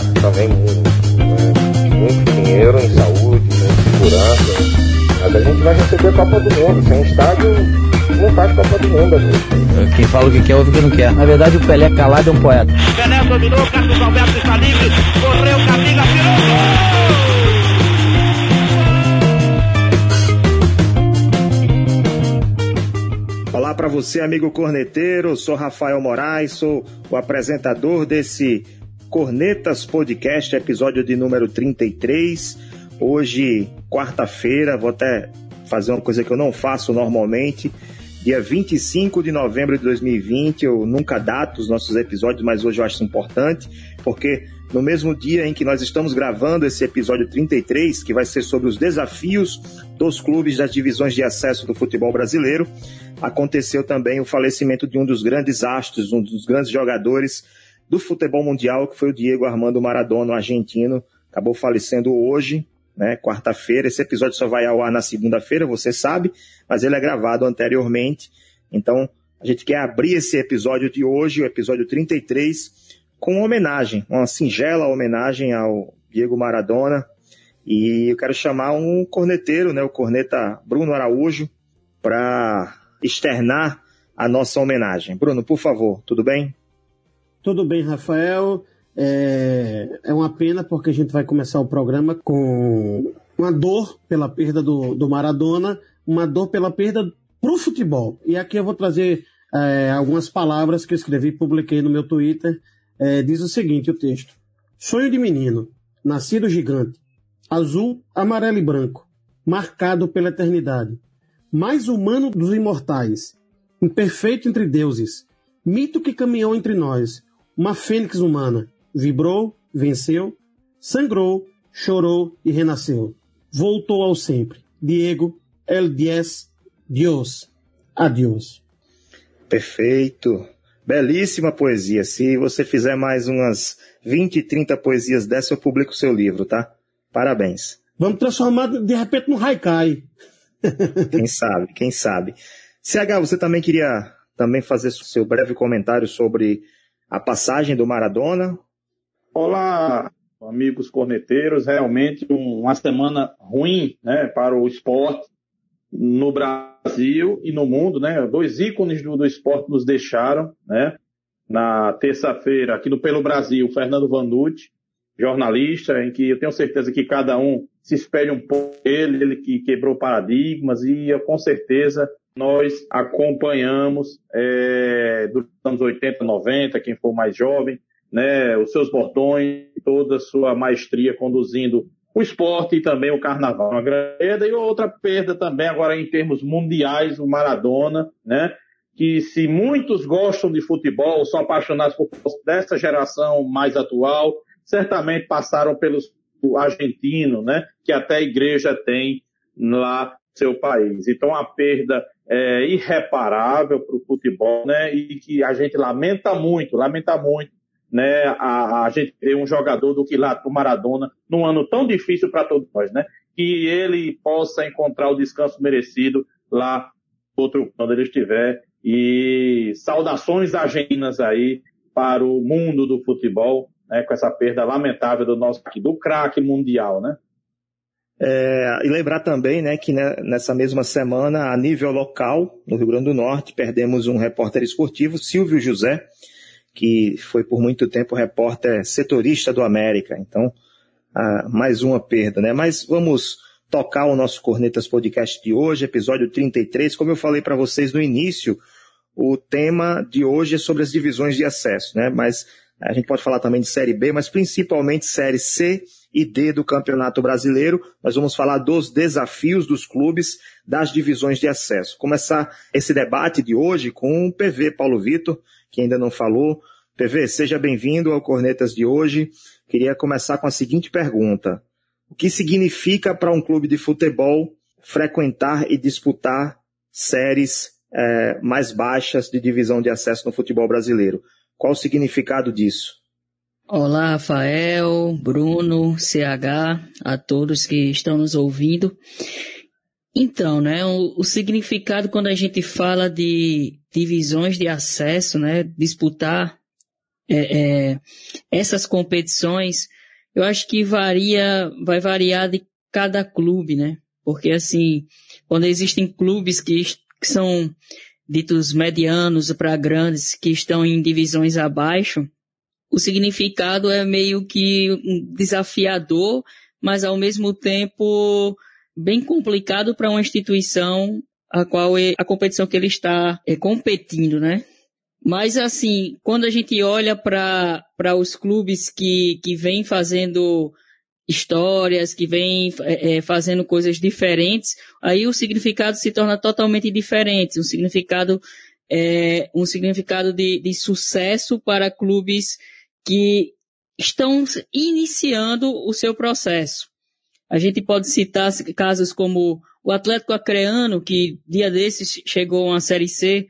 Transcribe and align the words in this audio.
gasta 0.00 0.20
também 0.20 0.48
muito, 0.48 0.90
muito 1.94 2.32
dinheiro 2.32 2.78
em 2.78 2.88
saúde, 2.94 3.44
em 3.46 3.50
segurança. 3.98 4.80
Mas 5.20 5.36
a 5.36 5.40
gente 5.40 5.62
vai 5.62 5.74
receber 5.74 6.08
a 6.08 6.12
Copa 6.12 6.40
do 6.40 6.54
Mundo. 6.54 6.88
Sem 6.88 7.02
estádio, 7.02 7.50
não 8.16 8.34
faz 8.34 8.52
Copa 8.56 8.78
do 8.78 8.88
Mundo. 8.88 9.16
Amigo. 9.16 9.96
Quem 9.96 10.04
fala 10.06 10.28
o 10.28 10.30
que 10.30 10.42
quer, 10.42 10.56
ouve 10.56 10.70
o 10.70 10.72
que 10.72 10.80
não 10.80 10.90
quer. 10.90 11.12
Na 11.12 11.24
verdade, 11.24 11.56
o 11.56 11.60
Pelé 11.60 11.90
calado 11.90 12.30
é 12.30 12.32
um 12.32 12.40
poeta. 12.40 12.72
Pelé 12.96 13.24
dominou, 13.24 13.66
Carlos 13.66 14.00
Alberto 14.00 14.38
está 14.38 14.56
livre, 14.56 14.88
correu, 15.20 15.58
Camila, 15.66 16.02
tirou, 16.02 16.36
gol! 16.46 16.90
Olá 23.52 23.74
para 23.74 23.88
você, 23.88 24.20
amigo 24.20 24.50
corneteiro. 24.50 25.36
Sou 25.36 25.54
Rafael 25.54 26.00
Moraes, 26.00 26.52
sou 26.52 26.84
o 27.10 27.16
apresentador 27.16 28.06
desse 28.06 28.64
Cornetas 29.10 29.84
Podcast, 29.84 30.54
episódio 30.54 31.02
de 31.02 31.16
número 31.16 31.48
33. 31.48 32.56
Hoje, 33.00 33.68
quarta-feira, 33.90 34.78
vou 34.78 34.90
até 34.90 35.28
fazer 35.66 35.90
uma 35.90 36.00
coisa 36.00 36.22
que 36.22 36.30
eu 36.30 36.36
não 36.36 36.52
faço 36.52 36.92
normalmente. 36.92 37.72
Dia 38.22 38.40
25 38.40 39.20
de 39.20 39.32
novembro 39.32 39.76
de 39.76 39.82
2020, 39.82 40.64
eu 40.64 40.86
nunca 40.86 41.18
dato 41.18 41.60
os 41.60 41.68
nossos 41.68 41.96
episódios, 41.96 42.44
mas 42.44 42.64
hoje 42.64 42.80
eu 42.80 42.84
acho 42.84 43.02
importante, 43.02 43.68
porque 44.04 44.46
no 44.72 44.80
mesmo 44.80 45.12
dia 45.12 45.44
em 45.44 45.52
que 45.52 45.64
nós 45.64 45.82
estamos 45.82 46.14
gravando 46.14 46.64
esse 46.64 46.84
episódio 46.84 47.28
33, 47.28 48.04
que 48.04 48.14
vai 48.14 48.24
ser 48.24 48.42
sobre 48.42 48.68
os 48.68 48.76
desafios 48.76 49.60
dos 49.98 50.20
clubes 50.20 50.58
das 50.58 50.70
divisões 50.72 51.14
de 51.16 51.24
acesso 51.24 51.66
do 51.66 51.74
futebol 51.74 52.12
brasileiro, 52.12 52.64
aconteceu 53.20 53.82
também 53.82 54.20
o 54.20 54.24
falecimento 54.24 54.86
de 54.86 54.98
um 54.98 55.04
dos 55.04 55.20
grandes 55.24 55.64
astros, 55.64 56.12
um 56.12 56.22
dos 56.22 56.44
grandes 56.44 56.70
jogadores 56.70 57.42
do 57.90 57.98
futebol 57.98 58.44
mundial, 58.44 58.86
que 58.86 58.96
foi 58.96 59.10
o 59.10 59.12
Diego 59.12 59.44
Armando 59.44 59.82
Maradona, 59.82 60.34
argentino, 60.34 61.02
acabou 61.28 61.52
falecendo 61.52 62.14
hoje, 62.14 62.64
né, 62.96 63.16
quarta-feira. 63.16 63.88
Esse 63.88 64.00
episódio 64.00 64.36
só 64.36 64.46
vai 64.46 64.64
ao 64.64 64.80
ar 64.80 64.92
na 64.92 65.02
segunda-feira, 65.02 65.66
você 65.66 65.92
sabe, 65.92 66.32
mas 66.68 66.84
ele 66.84 66.94
é 66.94 67.00
gravado 67.00 67.44
anteriormente. 67.44 68.30
Então, 68.70 69.10
a 69.40 69.46
gente 69.46 69.64
quer 69.64 69.78
abrir 69.78 70.14
esse 70.14 70.38
episódio 70.38 70.88
de 70.88 71.04
hoje, 71.04 71.42
o 71.42 71.46
episódio 71.46 71.84
33, 71.84 73.00
com 73.18 73.32
uma 73.32 73.46
homenagem, 73.46 74.06
uma 74.08 74.26
singela 74.26 74.86
homenagem 74.86 75.52
ao 75.52 75.92
Diego 76.08 76.36
Maradona. 76.36 77.04
E 77.66 78.12
eu 78.12 78.16
quero 78.16 78.32
chamar 78.32 78.72
um 78.72 79.04
corneteiro, 79.04 79.72
né, 79.72 79.82
o 79.82 79.88
corneta 79.88 80.60
Bruno 80.64 80.92
Araújo, 80.94 81.50
para 82.00 82.72
externar 83.02 83.82
a 84.16 84.28
nossa 84.28 84.60
homenagem. 84.60 85.16
Bruno, 85.16 85.42
por 85.42 85.58
favor, 85.58 86.02
tudo 86.06 86.22
bem? 86.22 86.54
Tudo 87.42 87.64
bem, 87.64 87.82
Rafael. 87.82 88.64
É, 88.96 90.00
é 90.04 90.12
uma 90.12 90.28
pena 90.28 90.62
porque 90.62 90.90
a 90.90 90.92
gente 90.92 91.12
vai 91.12 91.24
começar 91.24 91.60
o 91.60 91.66
programa 91.66 92.14
com 92.14 93.14
uma 93.38 93.50
dor 93.50 93.98
pela 94.08 94.28
perda 94.28 94.62
do, 94.62 94.94
do 94.94 95.08
Maradona, 95.08 95.78
uma 96.06 96.26
dor 96.26 96.48
pela 96.48 96.70
perda 96.70 97.10
para 97.40 97.52
o 97.52 97.58
futebol. 97.58 98.20
E 98.26 98.36
aqui 98.36 98.58
eu 98.58 98.64
vou 98.64 98.74
trazer 98.74 99.24
é, 99.54 99.90
algumas 99.90 100.28
palavras 100.28 100.84
que 100.84 100.92
eu 100.92 100.96
escrevi 100.96 101.28
e 101.28 101.38
publiquei 101.38 101.80
no 101.80 101.90
meu 101.90 102.06
Twitter 102.06 102.60
é, 102.98 103.22
diz 103.22 103.40
o 103.40 103.48
seguinte: 103.48 103.90
o 103.90 103.98
texto. 103.98 104.34
Sonho 104.78 105.10
de 105.10 105.18
menino, 105.18 105.68
nascido 106.04 106.48
gigante, 106.48 107.00
azul, 107.48 108.02
amarelo 108.14 108.58
e 108.58 108.62
branco, 108.62 109.08
marcado 109.44 110.06
pela 110.06 110.28
eternidade, 110.28 110.98
mais 111.50 111.88
humano 111.88 112.30
dos 112.30 112.54
imortais, 112.54 113.34
imperfeito 113.80 114.48
entre 114.48 114.66
deuses, 114.66 115.26
mito 115.64 116.00
que 116.00 116.12
caminhou 116.12 116.54
entre 116.54 116.74
nós, 116.74 117.22
uma 117.60 117.74
fênix 117.74 118.20
humana, 118.20 118.72
vibrou, 118.94 119.54
venceu, 119.72 120.34
sangrou, 120.80 121.46
chorou 121.70 122.34
e 122.42 122.50
renasceu. 122.50 123.14
Voltou 123.52 124.02
ao 124.02 124.14
sempre. 124.14 124.64
Diego, 124.80 125.38
el 125.66 125.94
diez, 125.94 126.50
Dios, 126.88 127.52
adiós. 127.94 128.62
Perfeito. 129.46 130.48
Belíssima 130.86 131.52
poesia. 131.52 132.02
Se 132.02 132.34
você 132.38 132.64
fizer 132.64 132.96
mais 132.96 133.28
umas 133.28 133.76
20, 134.06 134.42
30 134.42 134.78
poesias 134.78 135.26
dessa, 135.26 135.52
eu 135.52 135.58
publico 135.58 135.90
o 135.90 135.94
seu 135.94 136.14
livro, 136.14 136.46
tá? 136.46 136.74
Parabéns. 137.12 137.78
Vamos 137.98 138.18
transformar 138.18 138.68
de 138.68 138.94
repente 138.94 139.28
no 139.28 139.36
haikai. 139.36 140.02
quem 141.12 141.26
sabe, 141.26 141.74
quem 141.74 141.90
sabe. 141.90 142.32
CH, 142.82 143.20
você 143.20 143.36
também 143.36 143.60
queria 143.60 144.14
também 144.34 144.62
fazer 144.62 144.90
seu 144.92 145.26
breve 145.26 145.52
comentário 145.52 146.08
sobre 146.08 146.62
a 147.10 147.18
passagem 147.18 147.74
do 147.74 147.84
Maradona? 147.84 148.56
Olá, 149.34 150.12
amigos 150.40 150.88
corneteiros. 150.88 151.66
Realmente 151.66 152.24
uma 152.30 152.74
semana 152.76 153.34
ruim 153.40 153.96
né, 154.02 154.28
para 154.28 154.56
o 154.56 154.66
esporte 154.68 155.26
no 155.92 156.30
Brasil 156.30 157.40
e 157.42 157.50
no 157.50 157.66
mundo, 157.66 157.98
né? 157.98 158.24
Dois 158.28 158.60
ícones 158.60 159.02
do, 159.02 159.16
do 159.16 159.26
esporte 159.26 159.68
nos 159.68 159.84
deixaram, 159.84 160.54
né? 160.64 160.96
Na 161.48 161.92
terça-feira, 161.94 162.76
aqui 162.76 162.88
no 162.88 163.00
Pelo 163.00 163.20
Brasil, 163.20 163.68
Fernando 163.70 164.08
Vanucci, 164.08 164.70
jornalista, 165.18 166.00
em 166.04 166.12
que 166.12 166.30
eu 166.30 166.38
tenho 166.38 166.52
certeza 166.52 166.92
que 166.92 167.02
cada 167.02 167.36
um 167.36 167.66
se 167.82 167.96
espelha 167.96 168.32
um 168.32 168.40
pouco 168.40 168.80
dele, 168.84 169.24
ele 169.24 169.36
que 169.36 169.58
quebrou 169.58 169.96
paradigmas 169.96 170.84
e 170.84 171.08
com 171.26 171.36
certeza 171.36 172.08
nós 172.34 172.72
acompanhamos 172.90 174.18
é, 174.34 175.28
dos 175.28 175.44
anos 175.64 175.80
80, 175.80 176.24
90, 176.24 176.80
quem 176.80 176.96
for 176.96 177.12
mais 177.12 177.36
jovem, 177.36 177.78
né, 178.12 178.56
os 178.56 178.72
seus 178.72 178.90
bordões, 178.90 179.66
toda 179.84 180.16
a 180.16 180.20
sua 180.20 180.54
maestria 180.54 181.16
conduzindo 181.16 181.88
o 182.14 182.20
esporte 182.20 182.76
e 182.76 182.82
também 182.82 183.10
o 183.10 183.20
carnaval. 183.20 183.70
Uma 183.70 183.82
grande 183.82 184.18
perda 184.18 184.46
e 184.46 184.52
outra 184.52 184.88
perda 184.88 185.34
também 185.34 185.68
agora 185.68 185.96
em 185.96 186.06
termos 186.06 186.42
mundiais, 186.42 187.18
o 187.18 187.26
Maradona, 187.26 188.08
né? 188.24 188.52
Que 188.96 189.20
se 189.20 189.46
muitos 189.46 190.04
gostam 190.04 190.50
de 190.50 190.60
futebol, 190.60 191.24
são 191.24 191.40
apaixonados 191.40 191.96
por 191.96 192.08
dessa 192.44 192.76
geração 192.76 193.44
mais 193.44 193.76
atual, 193.76 194.34
certamente 194.64 195.26
passaram 195.26 195.76
pelos 195.76 196.12
argentino, 196.56 197.42
né? 197.42 197.64
Que 197.84 197.92
até 197.92 198.16
a 198.16 198.22
igreja 198.22 198.74
tem 198.74 199.22
lá 199.56 200.16
seu 200.34 200.58
país. 200.58 201.06
Então 201.06 201.34
a 201.34 201.44
perda 201.44 202.04
é 202.30 202.64
irreparável 202.66 203.80
para 203.80 203.96
o 203.96 204.04
futebol, 204.06 204.64
né? 204.64 204.94
E 204.94 205.16
que 205.16 205.42
a 205.42 205.52
gente 205.52 205.76
lamenta 205.76 206.34
muito, 206.34 206.76
lamenta 206.76 207.20
muito 207.20 207.50
né, 207.92 208.22
a, 208.38 208.84
a 208.84 208.90
gente 208.90 209.14
vê 209.20 209.34
um 209.34 209.46
jogador 209.46 209.94
do 209.94 210.04
que 210.04 210.16
lá 210.16 210.34
do 210.34 210.50
Maradona 210.50 211.10
num 211.28 211.44
ano 211.44 211.66
tão 211.66 211.86
difícil 211.86 212.30
para 212.30 212.44
todos 212.44 212.68
nós, 212.72 212.92
né? 212.92 213.04
Que 213.34 213.66
ele 213.66 214.12
possa 214.22 214.64
encontrar 214.64 215.10
o 215.10 215.16
descanso 215.16 215.60
merecido 215.60 216.24
lá 216.50 216.90
outro 217.36 217.72
quando 217.76 217.92
ele 217.92 218.02
estiver 218.02 218.62
e 218.84 219.72
saudações 219.74 220.54
argentinas 220.54 221.20
aí 221.20 221.62
para 221.94 222.24
o 222.24 222.40
mundo 222.40 222.86
do 222.86 223.02
futebol, 223.02 223.70
né, 223.88 224.02
com 224.02 224.14
essa 224.14 224.30
perda 224.30 224.64
lamentável 224.64 225.26
do 225.26 225.36
nosso 225.36 225.62
do 225.76 225.96
craque 225.96 226.40
mundial, 226.40 227.00
né? 227.00 227.16
É, 228.22 228.80
e 228.84 228.88
lembrar 228.88 229.20
também, 229.20 229.62
né, 229.62 229.78
que 229.78 229.94
né, 229.94 230.14
nessa 230.22 230.54
mesma 230.54 230.84
semana, 230.84 231.50
a 231.52 231.56
nível 231.56 231.90
local, 231.90 232.54
no 232.66 232.76
Rio 232.76 232.88
Grande 232.88 233.04
do 233.04 233.14
Norte, 233.14 233.54
perdemos 233.54 234.06
um 234.06 234.18
repórter 234.18 234.62
esportivo, 234.62 235.16
Silvio 235.16 235.58
José, 235.58 236.04
que 236.74 237.16
foi 237.18 237.42
por 237.42 237.62
muito 237.62 237.88
tempo 237.88 238.14
repórter 238.14 238.84
setorista 238.84 239.54
do 239.54 239.62
América. 239.62 240.18
Então, 240.18 240.52
ah, 241.14 241.48
mais 241.48 241.82
uma 241.82 241.98
perda, 241.98 242.42
né? 242.42 242.52
Mas 242.52 242.84
vamos 242.84 243.38
tocar 243.70 244.04
o 244.04 244.14
nosso 244.14 244.42
Cornetas 244.42 244.86
Podcast 244.86 245.42
de 245.42 245.54
hoje, 245.54 245.86
episódio 245.86 246.30
33. 246.30 246.94
Como 246.96 247.10
eu 247.10 247.16
falei 247.16 247.40
para 247.40 247.56
vocês 247.56 247.92
no 247.92 248.02
início, 248.02 248.58
o 249.16 249.38
tema 249.38 250.06
de 250.10 250.24
hoje 250.24 250.56
é 250.56 250.58
sobre 250.58 250.82
as 250.82 250.92
divisões 250.92 251.36
de 251.36 251.44
acesso, 251.44 251.96
né? 251.96 252.10
Mas 252.10 252.46
a 252.82 252.92
gente 252.92 253.06
pode 253.06 253.22
falar 253.22 253.40
também 253.40 253.62
de 253.62 253.66
Série 253.66 253.94
B, 253.94 254.12
mas 254.12 254.28
principalmente 254.28 255.06
Série 255.06 255.38
C 255.38 255.82
e 256.12 256.24
D 256.24 256.52
do 256.52 256.64
Campeonato 256.64 257.22
Brasileiro. 257.22 257.80
Nós 258.02 258.14
vamos 258.14 258.34
falar 258.34 258.58
dos 258.58 258.90
desafios 258.90 259.66
dos 259.66 259.86
clubes 259.86 260.38
das 260.66 260.92
divisões 260.92 261.38
de 261.38 261.48
acesso. 261.48 261.96
Começar 261.98 262.54
esse 262.74 262.92
debate 262.92 263.42
de 263.42 263.54
hoje 263.54 263.90
com 263.90 264.26
o 264.26 264.32
PV 264.32 264.72
Paulo 264.72 265.00
Vitor, 265.00 265.40
que 265.70 265.80
ainda 265.80 265.98
não 265.98 266.10
falou. 266.10 266.60
PV, 266.96 267.28
seja 267.28 267.58
bem-vindo 267.58 268.12
ao 268.12 268.20
Cornetas 268.20 268.74
de 268.74 268.84
hoje. 268.84 269.30
Queria 269.68 269.94
começar 269.94 270.38
com 270.38 270.46
a 270.46 270.50
seguinte 270.50 270.90
pergunta. 270.90 271.62
O 272.10 272.14
que 272.14 272.28
significa 272.28 273.14
para 273.14 273.32
um 273.32 273.40
clube 273.40 273.68
de 273.68 273.78
futebol 273.78 274.52
frequentar 274.82 275.70
e 275.70 275.78
disputar 275.78 276.58
séries 276.90 277.70
é, 277.92 278.40
mais 278.42 278.72
baixas 278.72 279.30
de 279.30 279.40
divisão 279.40 279.80
de 279.80 279.88
acesso 279.88 280.26
no 280.26 280.32
futebol 280.32 280.66
brasileiro? 280.66 281.22
Qual 281.56 281.72
o 281.72 281.76
significado 281.76 282.52
disso? 282.52 282.99
Olá, 283.72 284.10
Rafael, 284.10 285.16
Bruno, 285.22 285.96
CH, 285.96 286.90
a 287.04 287.16
todos 287.16 287.66
que 287.66 287.76
estão 287.92 288.18
nos 288.18 288.34
ouvindo. 288.34 288.98
Então, 290.12 290.60
né, 290.60 290.84
o, 290.84 291.14
o, 291.16 291.22
significado 291.22 292.08
quando 292.08 292.26
a 292.26 292.34
gente 292.34 292.62
fala 292.62 293.08
de 293.08 293.78
divisões 293.94 294.58
de 294.58 294.66
acesso, 294.66 295.38
né, 295.38 295.62
disputar 295.62 296.58
é, 297.28 297.58
é, 297.92 298.00
essas 298.50 298.86
competições, 298.86 299.86
eu 300.34 300.42
acho 300.42 300.66
que 300.66 300.82
varia, 300.82 301.70
vai 301.84 302.00
variar 302.00 302.50
de 302.50 302.66
cada 302.90 303.24
clube, 303.24 303.76
né? 303.76 303.98
Porque 304.24 304.50
assim, 304.50 305.06
quando 305.46 305.62
existem 305.62 306.08
clubes 306.08 306.60
que, 306.60 306.82
que 307.20 307.28
são 307.28 307.72
ditos 308.28 308.72
medianos 308.72 309.52
para 309.52 309.76
grandes, 309.76 310.34
que 310.34 310.50
estão 310.50 310.84
em 310.84 311.00
divisões 311.00 311.56
abaixo, 311.56 312.28
o 312.90 312.98
significado 312.98 313.90
é 313.90 314.04
meio 314.04 314.44
que 314.44 314.88
desafiador, 315.34 316.42
mas 316.80 317.04
ao 317.04 317.16
mesmo 317.16 317.54
tempo 317.54 318.56
bem 318.96 319.20
complicado 319.20 319.94
para 319.94 320.10
uma 320.10 320.20
instituição 320.20 321.22
a 321.50 321.64
qual 321.64 321.98
é 321.98 322.14
a 322.18 322.24
competição 322.24 322.66
que 322.66 322.76
ele 322.76 322.86
está 322.86 323.40
é, 323.46 323.56
competindo, 323.56 324.38
né? 324.38 324.64
Mas 325.22 325.56
assim, 325.56 326.16
quando 326.22 326.44
a 326.44 326.50
gente 326.50 326.80
olha 326.82 327.14
para 327.14 327.84
os 328.16 328.36
clubes 328.36 328.88
que, 328.88 329.40
que 329.42 329.54
vêm 329.54 329.84
fazendo 329.84 330.72
histórias, 331.28 332.14
que 332.14 332.26
vêm 332.26 332.72
é, 332.80 333.20
fazendo 333.20 333.64
coisas 333.64 333.98
diferentes, 333.98 334.74
aí 335.02 335.26
o 335.26 335.32
significado 335.32 335.96
se 335.96 336.10
torna 336.10 336.38
totalmente 336.38 336.90
diferente. 336.90 337.60
Um 337.60 337.64
significado, 337.64 338.40
é, 338.90 339.50
um 339.54 339.66
significado 339.66 340.32
de, 340.32 340.60
de 340.60 340.72
sucesso 340.72 341.60
para 341.60 341.90
clubes 341.90 342.56
que 343.04 343.54
estão 343.98 344.44
iniciando 344.72 345.72
o 345.72 345.92
seu 345.92 346.14
processo. 346.14 346.88
A 347.48 347.58
gente 347.58 347.82
pode 347.82 348.08
citar 348.08 348.52
casos 348.74 349.12
como 349.12 349.60
o 349.82 349.92
Atlético 349.92 350.32
Acreano, 350.32 351.00
que 351.00 351.38
dia 351.46 351.70
desses 351.70 352.22
chegou 352.26 352.66
a 352.66 352.72
uma 352.74 352.80
Série 352.80 353.08
C, 353.08 353.48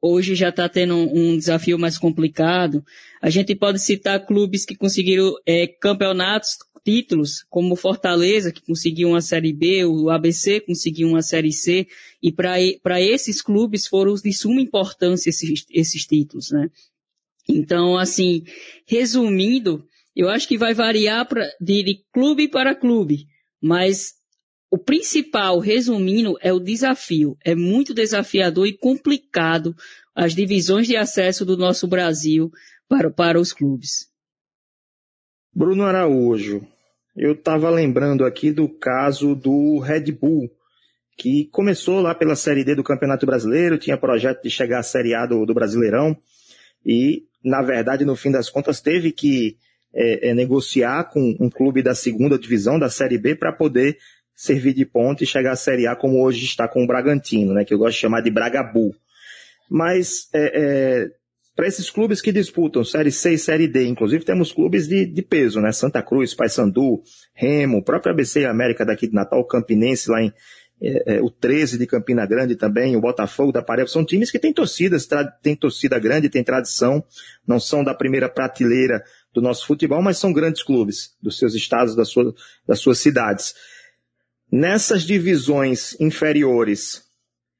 hoje 0.00 0.34
já 0.34 0.48
está 0.48 0.68
tendo 0.68 0.96
um, 0.96 1.36
desafio 1.36 1.78
mais 1.78 1.98
complicado. 1.98 2.84
A 3.20 3.28
gente 3.28 3.54
pode 3.54 3.80
citar 3.80 4.24
clubes 4.24 4.64
que 4.64 4.76
conseguiram 4.76 5.34
é, 5.44 5.66
campeonatos, 5.66 6.56
títulos, 6.84 7.44
como 7.50 7.76
Fortaleza, 7.76 8.50
que 8.52 8.64
conseguiu 8.64 9.10
uma 9.10 9.20
Série 9.20 9.52
B, 9.52 9.84
o 9.84 10.08
ABC 10.08 10.60
conseguiu 10.60 11.08
uma 11.08 11.20
Série 11.20 11.52
C, 11.52 11.86
e 12.22 12.32
para 12.32 13.00
esses 13.00 13.42
clubes 13.42 13.86
foram 13.86 14.14
de 14.14 14.32
suma 14.32 14.60
importância 14.60 15.28
esses, 15.28 15.66
esses 15.70 16.06
títulos, 16.06 16.50
né? 16.50 16.70
Então, 17.48 17.96
assim, 17.96 18.44
resumindo, 18.86 19.84
eu 20.14 20.28
acho 20.28 20.46
que 20.46 20.58
vai 20.58 20.74
variar 20.74 21.26
pra, 21.26 21.48
de, 21.60 21.82
de 21.82 22.04
clube 22.12 22.48
para 22.48 22.74
clube, 22.74 23.26
mas 23.60 24.14
o 24.70 24.76
principal, 24.76 25.58
resumindo, 25.58 26.36
é 26.42 26.52
o 26.52 26.60
desafio. 26.60 27.36
É 27.42 27.54
muito 27.54 27.94
desafiador 27.94 28.66
e 28.66 28.76
complicado 28.76 29.74
as 30.14 30.34
divisões 30.34 30.86
de 30.86 30.96
acesso 30.96 31.44
do 31.44 31.56
nosso 31.56 31.86
Brasil 31.86 32.50
para, 32.88 33.10
para 33.10 33.40
os 33.40 33.52
clubes. 33.52 34.08
Bruno 35.54 35.84
Araújo, 35.84 36.66
eu 37.16 37.32
estava 37.32 37.70
lembrando 37.70 38.24
aqui 38.24 38.52
do 38.52 38.68
caso 38.68 39.34
do 39.34 39.78
Red 39.78 40.12
Bull, 40.12 40.50
que 41.16 41.46
começou 41.46 42.00
lá 42.00 42.14
pela 42.14 42.36
Série 42.36 42.62
D 42.62 42.74
do 42.74 42.84
Campeonato 42.84 43.26
Brasileiro, 43.26 43.78
tinha 43.78 43.96
projeto 43.96 44.42
de 44.42 44.50
chegar 44.50 44.80
à 44.80 44.82
Série 44.82 45.14
A 45.14 45.26
do, 45.26 45.44
do 45.44 45.54
Brasileirão, 45.54 46.16
e, 46.84 47.24
na 47.44 47.62
verdade, 47.62 48.04
no 48.04 48.16
fim 48.16 48.30
das 48.30 48.50
contas, 48.50 48.80
teve 48.80 49.12
que 49.12 49.56
é, 49.94 50.30
é, 50.30 50.34
negociar 50.34 51.04
com 51.04 51.36
um 51.40 51.48
clube 51.48 51.82
da 51.82 51.94
segunda 51.94 52.38
divisão, 52.38 52.78
da 52.78 52.90
Série 52.90 53.18
B, 53.18 53.34
para 53.34 53.52
poder 53.52 53.96
servir 54.34 54.72
de 54.72 54.84
ponte 54.84 55.24
e 55.24 55.26
chegar 55.26 55.52
à 55.52 55.56
Série 55.56 55.86
A 55.86 55.96
como 55.96 56.22
hoje 56.22 56.44
está 56.44 56.68
com 56.68 56.84
o 56.84 56.86
Bragantino, 56.86 57.52
né, 57.52 57.64
que 57.64 57.74
eu 57.74 57.78
gosto 57.78 57.94
de 57.94 58.00
chamar 58.00 58.20
de 58.20 58.30
Bragabu. 58.30 58.94
Mas 59.68 60.28
é, 60.32 60.52
é, 60.54 61.08
para 61.58 61.66
esses 61.66 61.90
clubes 61.90 62.22
que 62.22 62.30
disputam 62.30 62.84
Série 62.84 63.10
C 63.10 63.32
e 63.32 63.38
Série 63.38 63.66
D, 63.66 63.84
inclusive 63.84 64.24
temos 64.24 64.52
clubes 64.52 64.86
de, 64.86 65.04
de 65.04 65.22
peso, 65.22 65.60
né? 65.60 65.72
Santa 65.72 66.00
Cruz, 66.00 66.32
Paysandu, 66.32 67.02
Remo, 67.34 67.82
próprio 67.82 68.12
ABC 68.12 68.44
América 68.44 68.86
daqui 68.86 69.08
de 69.08 69.14
Natal, 69.14 69.44
Campinense 69.44 70.08
lá 70.08 70.22
em 70.22 70.32
é, 70.80 71.16
é, 71.16 71.22
o 71.22 71.30
13 71.30 71.76
de 71.76 71.86
Campina 71.86 72.24
Grande 72.24 72.54
também, 72.54 72.96
o 72.96 73.00
Botafogo 73.00 73.50
da 73.50 73.62
Paraíba, 73.62 73.88
são 73.88 74.04
times 74.04 74.30
que 74.30 74.38
têm 74.38 74.52
torcidas, 74.52 75.08
têm 75.42 75.56
torcida 75.56 75.98
grande, 75.98 76.28
têm 76.28 76.44
tradição, 76.44 77.04
não 77.46 77.58
são 77.58 77.82
da 77.82 77.94
primeira 77.94 78.28
prateleira 78.28 79.02
do 79.34 79.42
nosso 79.42 79.66
futebol, 79.66 80.00
mas 80.00 80.18
são 80.18 80.32
grandes 80.32 80.62
clubes 80.62 81.16
dos 81.20 81.38
seus 81.38 81.54
estados, 81.54 81.96
das 81.96 82.08
suas, 82.08 82.32
das 82.66 82.78
suas 82.78 82.98
cidades. 82.98 83.54
Nessas 84.50 85.02
divisões 85.02 85.98
inferiores, 86.00 87.04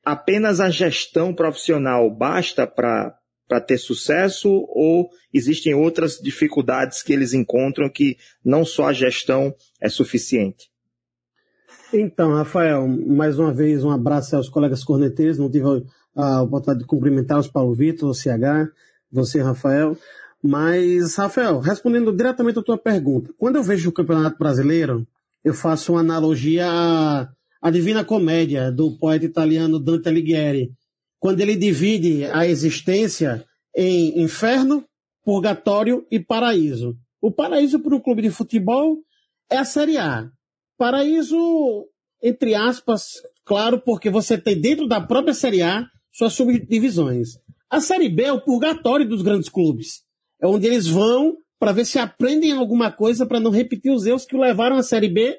apenas 0.04 0.60
a 0.60 0.70
gestão 0.70 1.34
profissional 1.34 2.10
basta 2.10 2.66
para 2.66 3.60
ter 3.66 3.78
sucesso 3.78 4.48
ou 4.48 5.10
existem 5.34 5.74
outras 5.74 6.18
dificuldades 6.18 7.02
que 7.02 7.12
eles 7.12 7.34
encontram 7.34 7.90
que 7.90 8.16
não 8.44 8.64
só 8.64 8.88
a 8.88 8.92
gestão 8.92 9.54
é 9.80 9.88
suficiente? 9.88 10.70
Então, 11.92 12.34
Rafael, 12.34 12.86
mais 12.86 13.38
uma 13.38 13.52
vez 13.52 13.82
um 13.82 13.90
abraço 13.90 14.36
aos 14.36 14.48
colegas 14.48 14.84
corneteiros. 14.84 15.38
Não 15.38 15.50
tive 15.50 15.64
a 16.14 16.42
oportunidade 16.42 16.80
de 16.80 16.86
cumprimentar 16.86 17.38
os 17.38 17.48
Paulo 17.48 17.74
Vitor, 17.74 18.10
o 18.10 18.14
CH, 18.14 18.70
você, 19.10 19.40
Rafael. 19.40 19.96
Mas, 20.42 21.16
Rafael, 21.16 21.60
respondendo 21.60 22.14
diretamente 22.14 22.58
à 22.58 22.62
tua 22.62 22.76
pergunta, 22.76 23.32
quando 23.38 23.56
eu 23.56 23.62
vejo 23.62 23.88
o 23.88 23.92
Campeonato 23.92 24.38
Brasileiro, 24.38 25.06
eu 25.42 25.54
faço 25.54 25.92
uma 25.92 26.00
analogia 26.00 26.66
à, 26.68 27.28
à 27.62 27.70
Divina 27.70 28.04
Comédia 28.04 28.70
do 28.70 28.98
poeta 28.98 29.24
italiano 29.24 29.78
Dante 29.78 30.08
Alighieri, 30.08 30.72
quando 31.18 31.40
ele 31.40 31.56
divide 31.56 32.26
a 32.26 32.46
existência 32.46 33.44
em 33.74 34.20
inferno, 34.22 34.84
purgatório 35.24 36.06
e 36.10 36.20
paraíso. 36.20 36.96
O 37.20 37.30
paraíso 37.30 37.80
para 37.80 37.96
um 37.96 38.00
clube 38.00 38.22
de 38.22 38.30
futebol 38.30 38.98
é 39.50 39.56
a 39.56 39.64
Série 39.64 39.96
A. 39.96 40.30
Paraíso, 40.78 41.88
entre 42.22 42.54
aspas, 42.54 43.20
claro, 43.44 43.80
porque 43.80 44.08
você 44.08 44.38
tem 44.38 44.58
dentro 44.58 44.86
da 44.86 45.00
própria 45.00 45.34
Série 45.34 45.60
A 45.60 45.84
suas 46.12 46.34
subdivisões. 46.34 47.30
A 47.68 47.80
Série 47.80 48.08
B 48.08 48.22
é 48.22 48.32
o 48.32 48.40
purgatório 48.40 49.06
dos 49.06 49.20
grandes 49.20 49.48
clubes. 49.48 50.04
É 50.40 50.46
onde 50.46 50.68
eles 50.68 50.86
vão 50.86 51.36
para 51.58 51.72
ver 51.72 51.84
se 51.84 51.98
aprendem 51.98 52.52
alguma 52.52 52.92
coisa 52.92 53.26
para 53.26 53.40
não 53.40 53.50
repetir 53.50 53.90
os 53.90 54.06
erros 54.06 54.24
que 54.24 54.36
o 54.36 54.40
levaram 54.40 54.76
à 54.76 54.82
Série 54.82 55.08
B. 55.08 55.36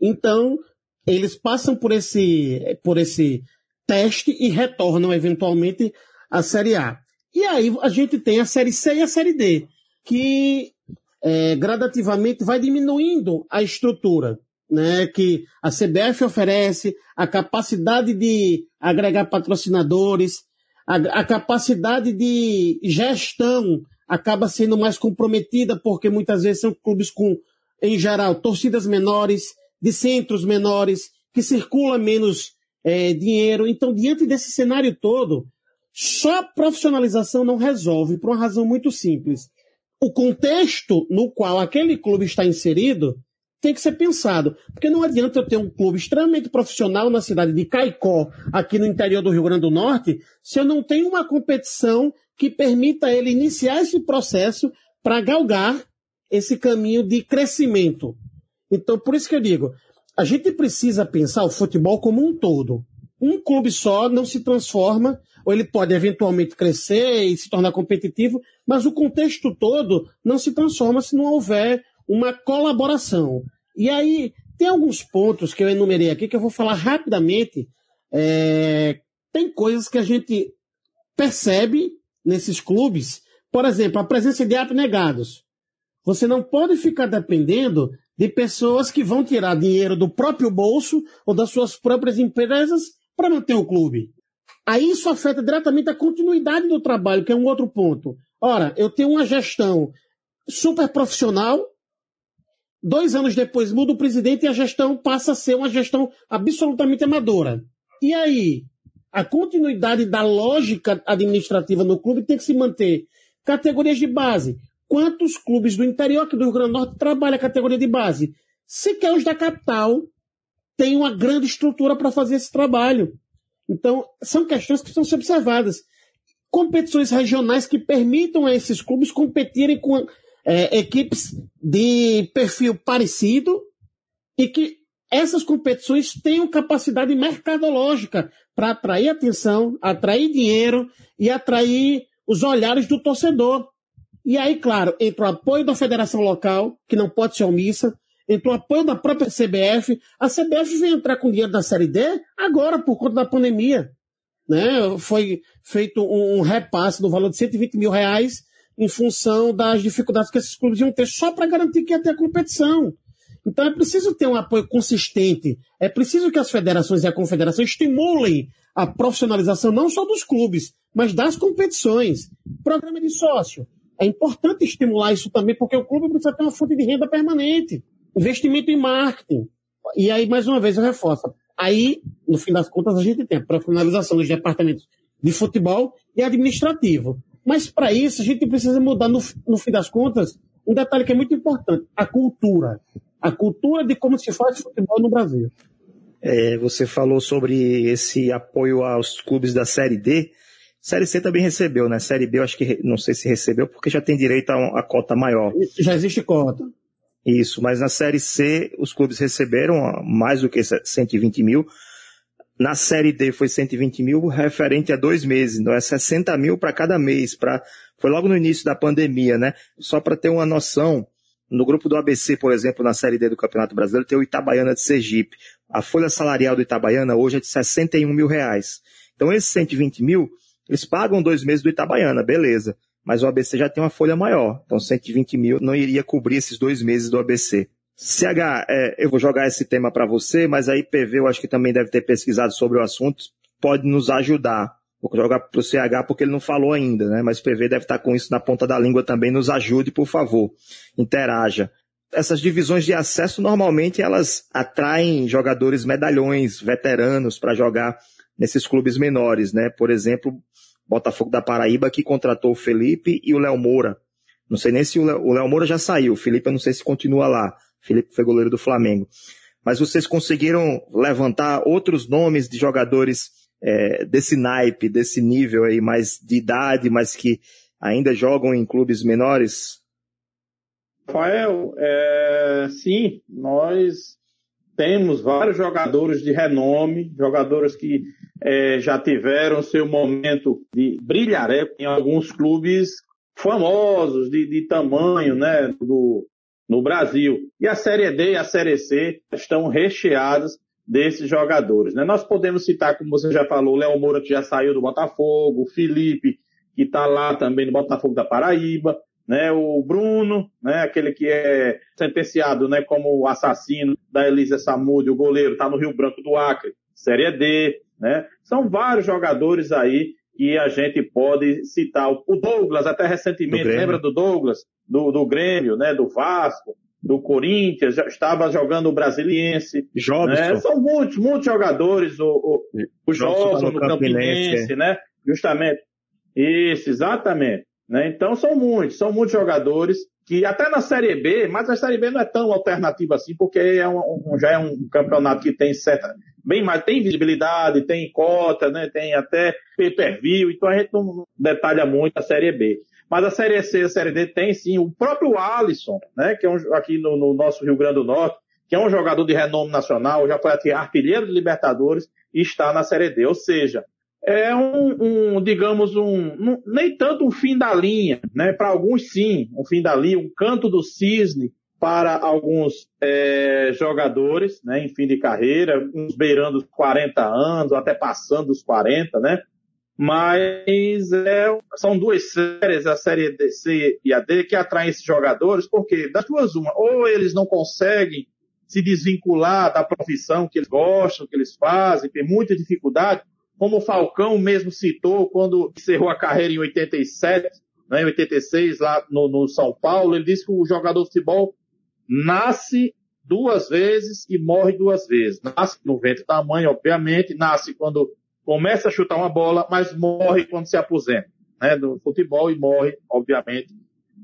Então, 0.00 0.58
eles 1.06 1.36
passam 1.36 1.76
por 1.76 1.92
esse, 1.92 2.78
por 2.82 2.96
esse 2.96 3.42
teste 3.86 4.34
e 4.40 4.48
retornam 4.48 5.12
eventualmente 5.12 5.92
à 6.30 6.42
Série 6.42 6.76
A. 6.76 6.98
E 7.34 7.44
aí 7.44 7.74
a 7.82 7.90
gente 7.90 8.18
tem 8.18 8.40
a 8.40 8.46
Série 8.46 8.72
C 8.72 8.94
e 8.94 9.02
a 9.02 9.06
Série 9.06 9.34
D, 9.34 9.68
que 10.02 10.72
é, 11.22 11.56
gradativamente 11.56 12.42
vai 12.42 12.58
diminuindo 12.58 13.46
a 13.50 13.62
estrutura 13.62 14.38
né, 14.72 15.06
que 15.06 15.44
a 15.62 15.68
CBF 15.70 16.24
oferece, 16.24 16.96
a 17.14 17.26
capacidade 17.26 18.14
de 18.14 18.64
agregar 18.80 19.26
patrocinadores, 19.26 20.38
a, 20.86 20.96
a 20.96 21.24
capacidade 21.24 22.10
de 22.10 22.80
gestão 22.82 23.82
acaba 24.08 24.48
sendo 24.48 24.78
mais 24.78 24.96
comprometida, 24.96 25.78
porque 25.78 26.08
muitas 26.08 26.42
vezes 26.42 26.62
são 26.62 26.74
clubes 26.82 27.10
com, 27.10 27.36
em 27.82 27.98
geral, 27.98 28.34
torcidas 28.36 28.86
menores, 28.86 29.54
de 29.80 29.92
centros 29.92 30.42
menores, 30.42 31.10
que 31.34 31.42
circula 31.42 31.98
menos 31.98 32.52
é, 32.82 33.12
dinheiro. 33.12 33.66
Então, 33.66 33.92
diante 33.92 34.26
desse 34.26 34.52
cenário 34.52 34.96
todo, 34.98 35.46
só 35.92 36.38
a 36.38 36.42
profissionalização 36.42 37.44
não 37.44 37.56
resolve, 37.56 38.16
por 38.16 38.30
uma 38.30 38.38
razão 38.38 38.64
muito 38.64 38.90
simples. 38.90 39.50
O 40.00 40.10
contexto 40.10 41.06
no 41.10 41.30
qual 41.30 41.60
aquele 41.60 41.98
clube 41.98 42.24
está 42.24 42.44
inserido 42.44 43.16
tem 43.62 43.72
que 43.72 43.80
ser 43.80 43.92
pensado. 43.92 44.56
Porque 44.74 44.90
não 44.90 45.04
adianta 45.04 45.38
eu 45.38 45.46
ter 45.46 45.56
um 45.56 45.70
clube 45.70 45.96
extremamente 45.96 46.50
profissional 46.50 47.08
na 47.08 47.22
cidade 47.22 47.52
de 47.52 47.64
Caicó, 47.64 48.28
aqui 48.52 48.78
no 48.78 48.84
interior 48.84 49.22
do 49.22 49.30
Rio 49.30 49.44
Grande 49.44 49.62
do 49.62 49.70
Norte, 49.70 50.18
se 50.42 50.58
eu 50.58 50.64
não 50.64 50.82
tenho 50.82 51.08
uma 51.08 51.26
competição 51.26 52.12
que 52.36 52.50
permita 52.50 53.10
ele 53.10 53.30
iniciar 53.30 53.80
esse 53.80 54.00
processo 54.00 54.70
para 55.02 55.20
galgar 55.20 55.80
esse 56.28 56.56
caminho 56.56 57.02
de 57.06 57.22
crescimento. 57.22 58.16
Então, 58.70 58.98
por 58.98 59.14
isso 59.14 59.28
que 59.28 59.36
eu 59.36 59.40
digo, 59.40 59.72
a 60.18 60.24
gente 60.24 60.50
precisa 60.50 61.06
pensar 61.06 61.44
o 61.44 61.50
futebol 61.50 62.00
como 62.00 62.26
um 62.26 62.36
todo. 62.36 62.84
Um 63.20 63.40
clube 63.40 63.70
só 63.70 64.08
não 64.08 64.24
se 64.24 64.40
transforma, 64.40 65.20
ou 65.44 65.52
ele 65.52 65.64
pode 65.64 65.94
eventualmente 65.94 66.56
crescer 66.56 67.22
e 67.24 67.36
se 67.36 67.48
tornar 67.48 67.70
competitivo, 67.70 68.40
mas 68.66 68.86
o 68.86 68.92
contexto 68.92 69.54
todo 69.54 70.08
não 70.24 70.38
se 70.38 70.52
transforma 70.52 71.00
se 71.00 71.14
não 71.14 71.26
houver 71.26 71.84
uma 72.08 72.32
colaboração. 72.32 73.42
E 73.76 73.88
aí, 73.88 74.32
tem 74.58 74.68
alguns 74.68 75.02
pontos 75.02 75.54
que 75.54 75.62
eu 75.62 75.68
enumerei 75.68 76.10
aqui 76.10 76.28
que 76.28 76.36
eu 76.36 76.40
vou 76.40 76.50
falar 76.50 76.74
rapidamente. 76.74 77.68
É, 78.12 79.00
tem 79.32 79.52
coisas 79.52 79.88
que 79.88 79.98
a 79.98 80.02
gente 80.02 80.52
percebe 81.16 81.90
nesses 82.24 82.60
clubes, 82.60 83.22
por 83.50 83.64
exemplo, 83.64 84.00
a 84.00 84.04
presença 84.04 84.46
de 84.46 84.54
abnegados. 84.54 85.44
Você 86.04 86.26
não 86.26 86.42
pode 86.42 86.76
ficar 86.76 87.06
dependendo 87.06 87.90
de 88.16 88.28
pessoas 88.28 88.90
que 88.90 89.02
vão 89.02 89.24
tirar 89.24 89.56
dinheiro 89.56 89.96
do 89.96 90.08
próprio 90.08 90.50
bolso 90.50 91.02
ou 91.26 91.34
das 91.34 91.50
suas 91.50 91.76
próprias 91.76 92.18
empresas 92.18 92.82
para 93.16 93.30
manter 93.30 93.54
o 93.54 93.66
clube. 93.66 94.10
Aí 94.66 94.90
isso 94.90 95.08
afeta 95.08 95.42
diretamente 95.42 95.90
a 95.90 95.94
continuidade 95.94 96.68
do 96.68 96.80
trabalho, 96.80 97.24
que 97.24 97.32
é 97.32 97.36
um 97.36 97.44
outro 97.44 97.68
ponto. 97.68 98.16
Ora, 98.40 98.72
eu 98.76 98.90
tenho 98.90 99.10
uma 99.10 99.26
gestão 99.26 99.92
super 100.48 100.88
profissional, 100.88 101.60
dois 102.82 103.14
anos 103.14 103.34
depois 103.34 103.72
muda 103.72 103.92
o 103.92 103.96
presidente 103.96 104.44
e 104.44 104.48
a 104.48 104.52
gestão 104.52 104.96
passa 104.96 105.32
a 105.32 105.34
ser 105.34 105.54
uma 105.54 105.68
gestão 105.68 106.10
absolutamente 106.28 107.04
amadora. 107.04 107.64
E 108.00 108.12
aí, 108.12 108.64
a 109.12 109.24
continuidade 109.24 110.06
da 110.06 110.22
lógica 110.22 111.02
administrativa 111.06 111.84
no 111.84 112.00
clube 112.00 112.24
tem 112.24 112.36
que 112.36 112.42
se 112.42 112.54
manter. 112.54 113.06
Categorias 113.44 113.98
de 113.98 114.06
base. 114.06 114.56
Quantos 114.88 115.36
clubes 115.36 115.76
do 115.76 115.84
interior 115.84 116.24
aqui 116.24 116.36
do 116.36 116.44
Rio 116.44 116.52
Grande 116.52 116.72
do 116.72 116.78
Norte 116.78 116.98
trabalham 116.98 117.36
a 117.36 117.38
categoria 117.38 117.78
de 117.78 117.86
base? 117.86 118.34
Sequer 118.66 119.14
os 119.14 119.22
da 119.22 119.34
capital 119.34 120.02
têm 120.76 120.96
uma 120.96 121.14
grande 121.14 121.46
estrutura 121.46 121.94
para 121.94 122.10
fazer 122.10 122.36
esse 122.36 122.50
trabalho. 122.50 123.12
Então, 123.68 124.04
são 124.22 124.46
questões 124.46 124.80
que 124.80 124.84
precisam 124.84 125.04
ser 125.04 125.14
observadas. 125.14 125.82
Competições 126.50 127.10
regionais 127.10 127.66
que 127.66 127.78
permitam 127.78 128.46
a 128.46 128.54
esses 128.54 128.82
clubes 128.82 129.10
competirem 129.10 129.80
com 129.80 130.06
é, 130.44 130.78
equipes 130.78 131.34
de 131.60 132.30
perfil 132.34 132.74
parecido 132.74 133.62
e 134.36 134.48
que 134.48 134.78
essas 135.10 135.42
competições 135.42 136.12
tenham 136.14 136.48
capacidade 136.48 137.14
mercadológica 137.14 138.32
para 138.54 138.70
atrair 138.70 139.10
atenção, 139.10 139.76
atrair 139.80 140.32
dinheiro 140.32 140.88
e 141.18 141.30
atrair 141.30 142.04
os 142.26 142.42
olhares 142.42 142.86
do 142.86 143.00
torcedor. 143.00 143.68
E 144.24 144.38
aí, 144.38 144.56
claro, 144.56 144.96
entra 144.98 145.26
o 145.26 145.28
apoio 145.28 145.64
da 145.64 145.74
federação 145.74 146.20
local, 146.20 146.78
que 146.88 146.96
não 146.96 147.10
pode 147.10 147.36
ser 147.36 147.44
omissa, 147.44 147.94
entra 148.28 148.50
o 148.50 148.54
apoio 148.54 148.84
da 148.84 148.96
própria 148.96 149.28
CBF. 149.28 150.00
A 150.18 150.28
CBF 150.28 150.78
vem 150.78 150.92
entrar 150.92 151.16
com 151.16 151.30
dinheiro 151.30 151.52
da 151.52 151.62
Série 151.62 151.86
D 151.86 152.00
agora, 152.38 152.78
por 152.78 152.96
conta 152.96 153.16
da 153.16 153.26
pandemia. 153.26 153.90
Né? 154.48 154.96
Foi 154.98 155.40
feito 155.62 156.02
um 156.02 156.40
repasse 156.40 157.02
no 157.02 157.10
valor 157.10 157.30
de 157.30 157.36
120 157.36 157.76
mil 157.76 157.90
reais 157.90 158.44
em 158.78 158.88
função 158.88 159.54
das 159.54 159.82
dificuldades 159.82 160.30
que 160.30 160.38
esses 160.38 160.56
clubes 160.56 160.80
iam 160.80 160.92
ter, 160.92 161.06
só 161.06 161.32
para 161.32 161.46
garantir 161.46 161.84
que 161.84 161.92
ia 161.92 162.02
ter 162.02 162.10
a 162.10 162.16
competição. 162.16 162.92
Então 163.46 163.66
é 163.66 163.74
preciso 163.74 164.14
ter 164.14 164.26
um 164.26 164.34
apoio 164.34 164.66
consistente. 164.68 165.58
É 165.80 165.88
preciso 165.88 166.30
que 166.30 166.38
as 166.38 166.50
federações 166.50 167.02
e 167.02 167.06
a 167.06 167.12
confederação 167.12 167.64
estimulem 167.64 168.48
a 168.74 168.86
profissionalização 168.86 169.70
não 169.72 169.90
só 169.90 170.04
dos 170.04 170.24
clubes, 170.24 170.72
mas 170.94 171.12
das 171.12 171.36
competições. 171.36 172.30
Programa 172.62 173.00
de 173.00 173.10
sócio. 173.10 173.66
É 174.00 174.06
importante 174.06 174.64
estimular 174.64 175.12
isso 175.12 175.30
também, 175.30 175.56
porque 175.56 175.76
o 175.76 175.84
clube 175.84 176.08
precisa 176.08 176.34
ter 176.34 176.42
uma 176.42 176.50
fonte 176.50 176.74
de 176.74 176.84
renda 176.84 177.08
permanente. 177.08 177.84
Investimento 178.16 178.70
em 178.70 178.76
marketing. 178.76 179.48
E 179.96 180.10
aí, 180.10 180.26
mais 180.26 180.46
uma 180.46 180.60
vez, 180.60 180.76
eu 180.76 180.82
reforço. 180.82 181.32
Aí, 181.58 182.00
no 182.26 182.38
fim 182.38 182.52
das 182.52 182.68
contas, 182.68 182.96
a 182.96 183.02
gente 183.02 183.24
tem 183.26 183.38
a 183.38 183.44
profissionalização 183.44 184.16
dos 184.16 184.28
departamentos 184.28 184.86
de 185.22 185.32
futebol 185.32 185.92
e 186.16 186.22
administrativo. 186.22 187.22
Mas 187.44 187.68
para 187.70 187.92
isso, 187.92 188.22
a 188.22 188.24
gente 188.24 188.46
precisa 188.46 188.78
mudar, 188.80 189.08
no, 189.08 189.20
no 189.46 189.56
fim 189.56 189.70
das 189.70 189.88
contas, 189.88 190.38
um 190.66 190.74
detalhe 190.74 191.04
que 191.04 191.12
é 191.12 191.14
muito 191.14 191.34
importante: 191.34 191.86
a 191.96 192.06
cultura 192.06 192.80
a 193.22 193.30
cultura 193.30 193.86
de 193.86 193.94
como 193.94 194.18
se 194.18 194.32
faz 194.32 194.58
futebol 194.58 195.00
no 195.00 195.08
Brasil. 195.08 195.48
É, 196.20 196.58
você 196.58 196.86
falou 196.86 197.20
sobre 197.20 197.84
esse 197.84 198.32
apoio 198.32 198.82
aos 198.82 199.20
clubes 199.20 199.54
da 199.54 199.64
Série 199.64 199.96
D. 199.96 200.32
Série 200.80 201.06
C 201.06 201.20
também 201.20 201.42
recebeu, 201.42 201.88
né? 201.88 202.00
Série 202.00 202.26
B 202.26 202.38
eu 202.38 202.42
acho 202.42 202.58
que 202.58 202.80
não 202.82 202.96
sei 202.96 203.14
se 203.14 203.28
recebeu 203.28 203.68
porque 203.68 203.88
já 203.88 204.00
tem 204.00 204.16
direito 204.16 204.50
a, 204.50 204.80
a 204.80 204.82
cota 204.82 205.14
maior. 205.14 205.52
Já 205.78 205.94
existe 205.94 206.20
cota. 206.22 206.64
Isso, 207.24 207.62
mas 207.62 207.78
na 207.78 207.88
Série 207.88 208.18
C 208.18 208.72
os 208.78 208.92
clubes 208.92 209.18
receberam 209.20 210.02
mais 210.04 210.40
do 210.40 210.48
que 210.48 210.60
120 210.64 211.42
mil. 211.44 211.64
Na 212.62 212.76
Série 212.76 213.10
D 213.10 213.32
foi 213.32 213.48
120 213.48 214.04
mil 214.04 214.28
referente 214.28 214.92
a 214.92 214.96
dois 214.96 215.24
meses, 215.24 215.58
então 215.58 215.72
é 215.72 215.80
60 215.80 216.38
mil 216.38 216.56
para 216.56 216.72
cada 216.72 216.96
mês. 216.96 217.34
Pra, 217.34 217.60
foi 217.98 218.08
logo 218.08 218.28
no 218.28 218.36
início 218.36 218.64
da 218.64 218.72
pandemia, 218.72 219.36
né? 219.36 219.52
Só 219.80 220.00
para 220.00 220.16
ter 220.16 220.28
uma 220.28 220.46
noção, 220.46 221.04
no 221.50 221.66
grupo 221.66 221.88
do 221.88 221.96
ABC, 221.96 222.36
por 222.36 222.52
exemplo, 222.52 222.84
na 222.84 222.94
Série 222.94 223.18
D 223.18 223.28
do 223.28 223.36
Campeonato 223.36 223.74
Brasileiro, 223.74 224.06
tem 224.06 224.16
o 224.16 224.22
Itabaiana 224.22 224.74
de 224.74 224.80
Sergipe. 224.80 225.36
A 225.68 225.82
folha 225.82 226.08
salarial 226.08 226.54
do 226.54 226.62
Itabaiana 226.62 227.16
hoje 227.16 227.38
é 227.38 227.40
de 227.40 227.48
61 227.48 228.12
mil 228.12 228.28
reais. 228.28 228.80
Então, 229.16 229.32
esses 229.32 229.50
120 229.50 230.00
mil, 230.04 230.30
eles 230.68 230.84
pagam 230.84 231.20
dois 231.20 231.42
meses 231.42 231.64
do 231.64 231.68
Itabaiana, 231.68 232.22
beleza. 232.22 232.76
Mas 233.04 233.24
o 233.24 233.26
ABC 233.26 233.58
já 233.58 233.68
tem 233.68 233.82
uma 233.82 233.90
folha 233.90 234.14
maior. 234.14 234.62
Então, 234.64 234.78
120 234.78 235.36
mil 235.36 235.58
não 235.60 235.74
iria 235.74 236.04
cobrir 236.04 236.36
esses 236.36 236.60
dois 236.60 236.80
meses 236.80 237.10
do 237.10 237.18
ABC. 237.18 237.68
CH, 238.04 238.66
é, 238.68 238.96
eu 238.98 239.08
vou 239.08 239.20
jogar 239.20 239.46
esse 239.46 239.64
tema 239.64 239.88
para 239.92 240.04
você, 240.04 240.48
mas 240.48 240.68
aí 240.68 240.82
PV 240.82 241.20
eu 241.20 241.28
acho 241.28 241.40
que 241.40 241.46
também 241.46 241.72
deve 241.72 241.88
ter 241.88 242.00
pesquisado 242.00 242.52
sobre 242.52 242.78
o 242.78 242.82
assunto, 242.82 243.26
pode 243.60 243.86
nos 243.86 244.10
ajudar. 244.10 244.74
Vou 245.00 245.08
jogar 245.14 245.38
para 245.38 245.60
o 245.60 245.62
CH 245.62 246.04
porque 246.06 246.24
ele 246.24 246.32
não 246.32 246.40
falou 246.40 246.72
ainda, 246.72 247.08
né? 247.08 247.22
Mas 247.22 247.38
o 247.38 247.44
PV 247.44 247.68
deve 247.68 247.84
estar 247.84 248.00
com 248.00 248.14
isso 248.14 248.28
na 248.32 248.40
ponta 248.40 248.66
da 248.66 248.76
língua 248.76 249.04
também. 249.04 249.30
Nos 249.30 249.48
ajude, 249.48 249.92
por 249.92 250.06
favor. 250.06 250.50
Interaja. 250.98 251.70
Essas 252.12 252.40
divisões 252.40 252.84
de 252.84 252.92
acesso 252.92 253.40
normalmente 253.40 254.02
elas 254.02 254.46
atraem 254.52 255.28
jogadores 255.28 255.84
medalhões, 255.84 256.60
veteranos 256.60 257.38
para 257.38 257.54
jogar 257.54 257.96
nesses 258.36 258.66
clubes 258.66 258.98
menores, 258.98 259.52
né? 259.52 259.70
Por 259.70 259.90
exemplo, 259.90 260.42
Botafogo 260.88 261.30
da 261.30 261.40
Paraíba 261.40 261.88
que 261.88 262.02
contratou 262.02 262.50
o 262.50 262.56
Felipe 262.56 263.20
e 263.22 263.32
o 263.32 263.38
Léo 263.38 263.56
Moura. 263.56 263.96
Não 264.50 264.58
sei 264.58 264.72
nem 264.72 264.82
se 264.82 264.98
o 264.98 265.04
Léo 265.04 265.48
Moura 265.48 265.66
já 265.66 265.78
saiu. 265.78 266.14
O 266.14 266.16
Felipe 266.16 266.48
eu 266.48 266.52
não 266.52 266.58
sei 266.58 266.72
se 266.72 266.82
continua 266.82 267.28
lá. 267.28 267.56
Felipe 267.82 268.14
foi 268.14 268.24
goleiro 268.24 268.50
do 268.50 268.58
Flamengo. 268.58 269.08
Mas 269.64 269.78
vocês 269.78 270.06
conseguiram 270.06 270.80
levantar 270.92 271.62
outros 271.66 272.08
nomes 272.08 272.48
de 272.48 272.56
jogadores 272.56 273.30
é, 273.62 274.04
desse 274.04 274.36
naipe, 274.36 274.88
desse 274.88 275.22
nível 275.22 275.64
aí, 275.64 275.80
mais 275.80 276.18
de 276.18 276.36
idade, 276.36 276.90
mas 276.90 277.14
que 277.14 277.38
ainda 277.80 278.14
jogam 278.14 278.54
em 278.54 278.66
clubes 278.66 279.04
menores? 279.04 279.80
Rafael, 281.06 281.74
é, 281.76 282.68
sim, 282.70 283.20
nós 283.28 284.16
temos 284.76 285.20
vários 285.20 285.56
jogadores 285.56 286.22
de 286.22 286.32
renome, 286.32 287.12
jogadores 287.16 287.76
que 287.76 288.02
é, 288.42 288.80
já 288.80 288.98
tiveram 288.98 289.62
seu 289.62 289.86
momento 289.86 290.60
de 290.74 290.96
brilhar 291.00 291.50
em 291.78 291.84
alguns 291.84 292.32
clubes 292.32 292.90
famosos, 293.36 294.30
de, 294.30 294.46
de 294.46 294.66
tamanho, 294.66 295.34
né, 295.34 295.72
do, 295.80 296.26
no 296.68 296.82
Brasil. 296.82 297.38
E 297.60 297.66
a 297.66 297.74
Série 297.74 298.10
D 298.10 298.32
e 298.32 298.36
a 298.36 298.44
Série 298.44 298.76
C 298.78 299.20
estão 299.32 299.68
recheadas 299.68 300.58
desses 300.86 301.28
jogadores. 301.28 301.94
Né? 301.94 302.04
Nós 302.04 302.24
podemos 302.24 302.64
citar, 302.64 302.98
como 302.98 303.10
você 303.10 303.30
já 303.30 303.44
falou, 303.44 303.74
o 303.74 303.78
Léo 303.78 303.98
Moura, 303.98 304.20
que 304.20 304.28
já 304.28 304.42
saiu 304.42 304.74
do 304.74 304.80
Botafogo, 304.80 305.62
o 305.62 305.66
Felipe, 305.66 306.38
que 306.74 306.82
está 306.82 307.06
lá 307.06 307.36
também 307.36 307.66
no 307.66 307.72
Botafogo 307.72 308.14
da 308.14 308.24
Paraíba, 308.24 308.98
né? 309.26 309.52
o 309.52 309.82
Bruno, 309.82 310.50
né? 310.62 310.82
aquele 310.82 311.12
que 311.12 311.28
é 311.28 311.78
sentenciado 311.96 312.68
né? 312.68 312.82
como 312.82 313.26
assassino 313.26 313.96
da 314.10 314.26
Elisa 314.26 314.58
Samud, 314.58 315.08
o 315.08 315.16
goleiro, 315.16 315.52
está 315.52 315.68
no 315.68 315.78
Rio 315.78 315.94
Branco 315.94 316.22
do 316.22 316.36
Acre, 316.36 316.74
Série 316.94 317.30
D. 317.32 317.80
Né? 317.98 318.26
São 318.42 318.68
vários 318.68 319.06
jogadores 319.06 319.72
aí 319.72 320.14
que 320.34 320.58
a 320.58 320.68
gente 320.68 321.02
pode 321.02 321.64
citar. 321.64 322.10
O 322.10 322.36
Douglas, 322.36 322.86
até 322.86 323.06
recentemente, 323.06 323.64
do 323.64 323.70
lembra 323.70 323.98
do 323.98 324.12
Douglas? 324.12 324.60
Do, 324.88 325.10
do 325.10 325.26
Grêmio, 325.26 325.76
né? 325.76 325.94
do 325.94 326.08
Vasco 326.08 326.76
do 327.02 327.20
Corinthians, 327.20 327.96
já 327.96 328.06
estava 328.06 328.50
jogando 328.50 328.88
o 328.88 328.92
Brasiliense. 328.92 329.88
Né? 330.40 330.60
São 330.60 330.80
muitos, 330.80 331.16
muitos 331.16 331.44
jogadores, 331.44 332.20
o, 332.20 332.28
o, 332.28 332.62
o 333.04 333.12
Jobson 333.12 333.72
no 333.72 333.80
Campinense, 333.80 334.76
né? 334.76 334.96
Justamente. 335.26 335.82
Isso, 336.36 336.88
exatamente. 336.88 337.66
Né? 337.88 338.08
Então 338.08 338.36
são 338.36 338.54
muitos, 338.54 338.96
são 338.96 339.12
muitos 339.12 339.32
jogadores 339.32 339.98
que 340.24 340.44
até 340.44 340.68
na 340.68 340.80
Série 340.80 341.16
B, 341.16 341.48
mas 341.48 341.68
a 341.68 341.76
Série 341.76 341.98
B 341.98 342.10
não 342.10 342.20
é 342.20 342.24
tão 342.24 342.52
alternativa 342.52 343.16
assim, 343.16 343.34
porque 343.36 343.58
é 343.58 343.88
um, 343.88 344.36
já 344.40 344.52
é 344.52 344.58
um 344.58 344.88
campeonato 344.90 345.42
que 345.42 345.52
tem 345.52 345.74
certa, 345.74 346.14
bem 346.44 346.62
mais, 346.62 346.84
tem 346.84 347.02
visibilidade, 347.02 347.86
tem 347.86 348.10
cota, 348.12 348.70
né? 348.70 348.88
tem 348.92 349.14
até 349.14 349.54
pay-per-view, 349.76 350.50
então 350.50 350.68
a 350.68 350.78
gente 350.78 350.92
não 350.92 351.26
detalha 351.38 351.84
muito 351.84 352.16
a 352.18 352.22
Série 352.22 352.52
B. 352.52 352.78
Mas 353.10 353.24
a 353.24 353.30
Série 353.30 353.62
C 353.62 353.82
a 353.82 353.88
Série 353.90 354.10
D 354.10 354.26
tem 354.26 354.54
sim 354.54 354.78
o 354.78 354.90
próprio 354.90 355.36
Alisson, 355.36 356.00
né, 356.16 356.34
que 356.34 356.46
é 356.46 356.48
um, 356.48 356.56
aqui 356.74 356.96
no, 356.96 357.14
no, 357.14 357.34
nosso 357.34 357.62
Rio 357.62 357.76
Grande 357.76 357.96
do 357.96 358.04
Norte, 358.04 358.38
que 358.66 358.74
é 358.74 358.78
um 358.78 358.88
jogador 358.88 359.26
de 359.26 359.34
renome 359.34 359.70
nacional, 359.70 360.26
já 360.26 360.38
foi 360.38 360.72
artilheiro 360.72 361.26
de 361.26 361.32
Libertadores 361.32 362.08
e 362.32 362.40
está 362.40 362.72
na 362.72 362.82
Série 362.82 363.10
D. 363.10 363.26
Ou 363.26 363.34
seja, 363.34 363.84
é 364.24 364.54
um, 364.54 365.36
um 365.36 365.42
digamos, 365.42 365.96
um, 365.96 366.18
um, 366.18 366.62
nem 366.66 366.96
tanto 366.96 367.26
um 367.26 367.30
fim 367.30 367.56
da 367.58 367.74
linha, 367.74 368.20
né? 368.34 368.52
Para 368.52 368.68
alguns 368.68 369.10
sim, 369.10 369.48
um 369.56 369.64
fim 369.64 369.82
da 369.82 369.94
linha, 369.94 370.18
um 370.18 370.30
canto 370.36 370.68
do 370.68 370.82
cisne 370.82 371.52
para 371.80 372.16
alguns 372.16 372.86
é, 373.00 373.72
jogadores, 373.72 374.60
né, 374.64 374.84
em 374.84 374.88
fim 374.94 375.04
de 375.04 375.18
carreira, 375.18 375.84
uns 375.92 376.14
beirando 376.14 376.58
os 376.58 376.64
40 376.70 377.20
anos, 377.26 377.72
até 377.72 377.92
passando 377.92 378.50
os 378.50 378.62
40, 378.62 379.18
né? 379.18 379.42
mas 379.96 381.12
é, 381.12 381.46
são 381.76 381.98
duas 381.98 382.32
séries, 382.32 382.86
a 382.86 382.96
série 382.96 383.36
C 383.50 384.00
e 384.04 384.12
a 384.12 384.20
D, 384.20 384.44
que 384.44 384.56
atraem 384.56 384.90
esses 384.90 385.04
jogadores, 385.04 385.68
porque 385.68 386.10
das 386.10 386.24
duas 386.24 386.54
uma, 386.54 386.72
ou 386.74 387.06
eles 387.06 387.34
não 387.34 387.46
conseguem 387.46 388.26
se 388.66 388.82
desvincular 388.82 389.72
da 389.72 389.84
profissão 389.84 390.48
que 390.48 390.58
eles 390.58 390.68
gostam, 390.68 391.26
que 391.26 391.36
eles 391.36 391.54
fazem, 391.54 392.10
tem 392.10 392.26
muita 392.26 392.56
dificuldade, 392.56 393.22
como 393.62 393.76
o 393.76 393.80
Falcão 393.80 394.36
mesmo 394.38 394.72
citou 394.72 395.30
quando 395.30 395.72
encerrou 395.78 396.08
a 396.08 396.18
carreira 396.18 396.52
em 396.52 396.58
87, 396.58 397.48
né, 397.88 398.02
em 398.02 398.06
86, 398.06 398.80
lá 398.80 399.06
no, 399.08 399.28
no 399.28 399.46
São 399.46 399.72
Paulo, 399.72 400.16
ele 400.16 400.24
disse 400.24 400.44
que 400.44 400.50
o 400.50 400.66
jogador 400.66 401.02
de 401.02 401.06
futebol 401.06 401.54
nasce 402.08 402.92
duas 403.24 403.68
vezes 403.68 404.26
e 404.28 404.36
morre 404.36 404.72
duas 404.72 405.06
vezes. 405.06 405.40
Nasce 405.44 405.78
no 405.84 405.96
ventre 405.96 406.24
da 406.26 406.42
mãe, 406.42 406.66
obviamente, 406.66 407.36
nasce 407.36 407.72
quando 407.72 408.12
começa 408.44 408.88
a 408.88 408.90
chutar 408.90 409.14
uma 409.14 409.28
bola, 409.28 409.64
mas 409.70 409.96
morre 409.96 410.44
quando 410.44 410.66
se 410.66 410.76
aposenta, 410.76 411.30
né, 411.60 411.76
do 411.76 412.00
futebol 412.00 412.50
e 412.50 412.58
morre, 412.58 412.98
obviamente, 413.08 413.72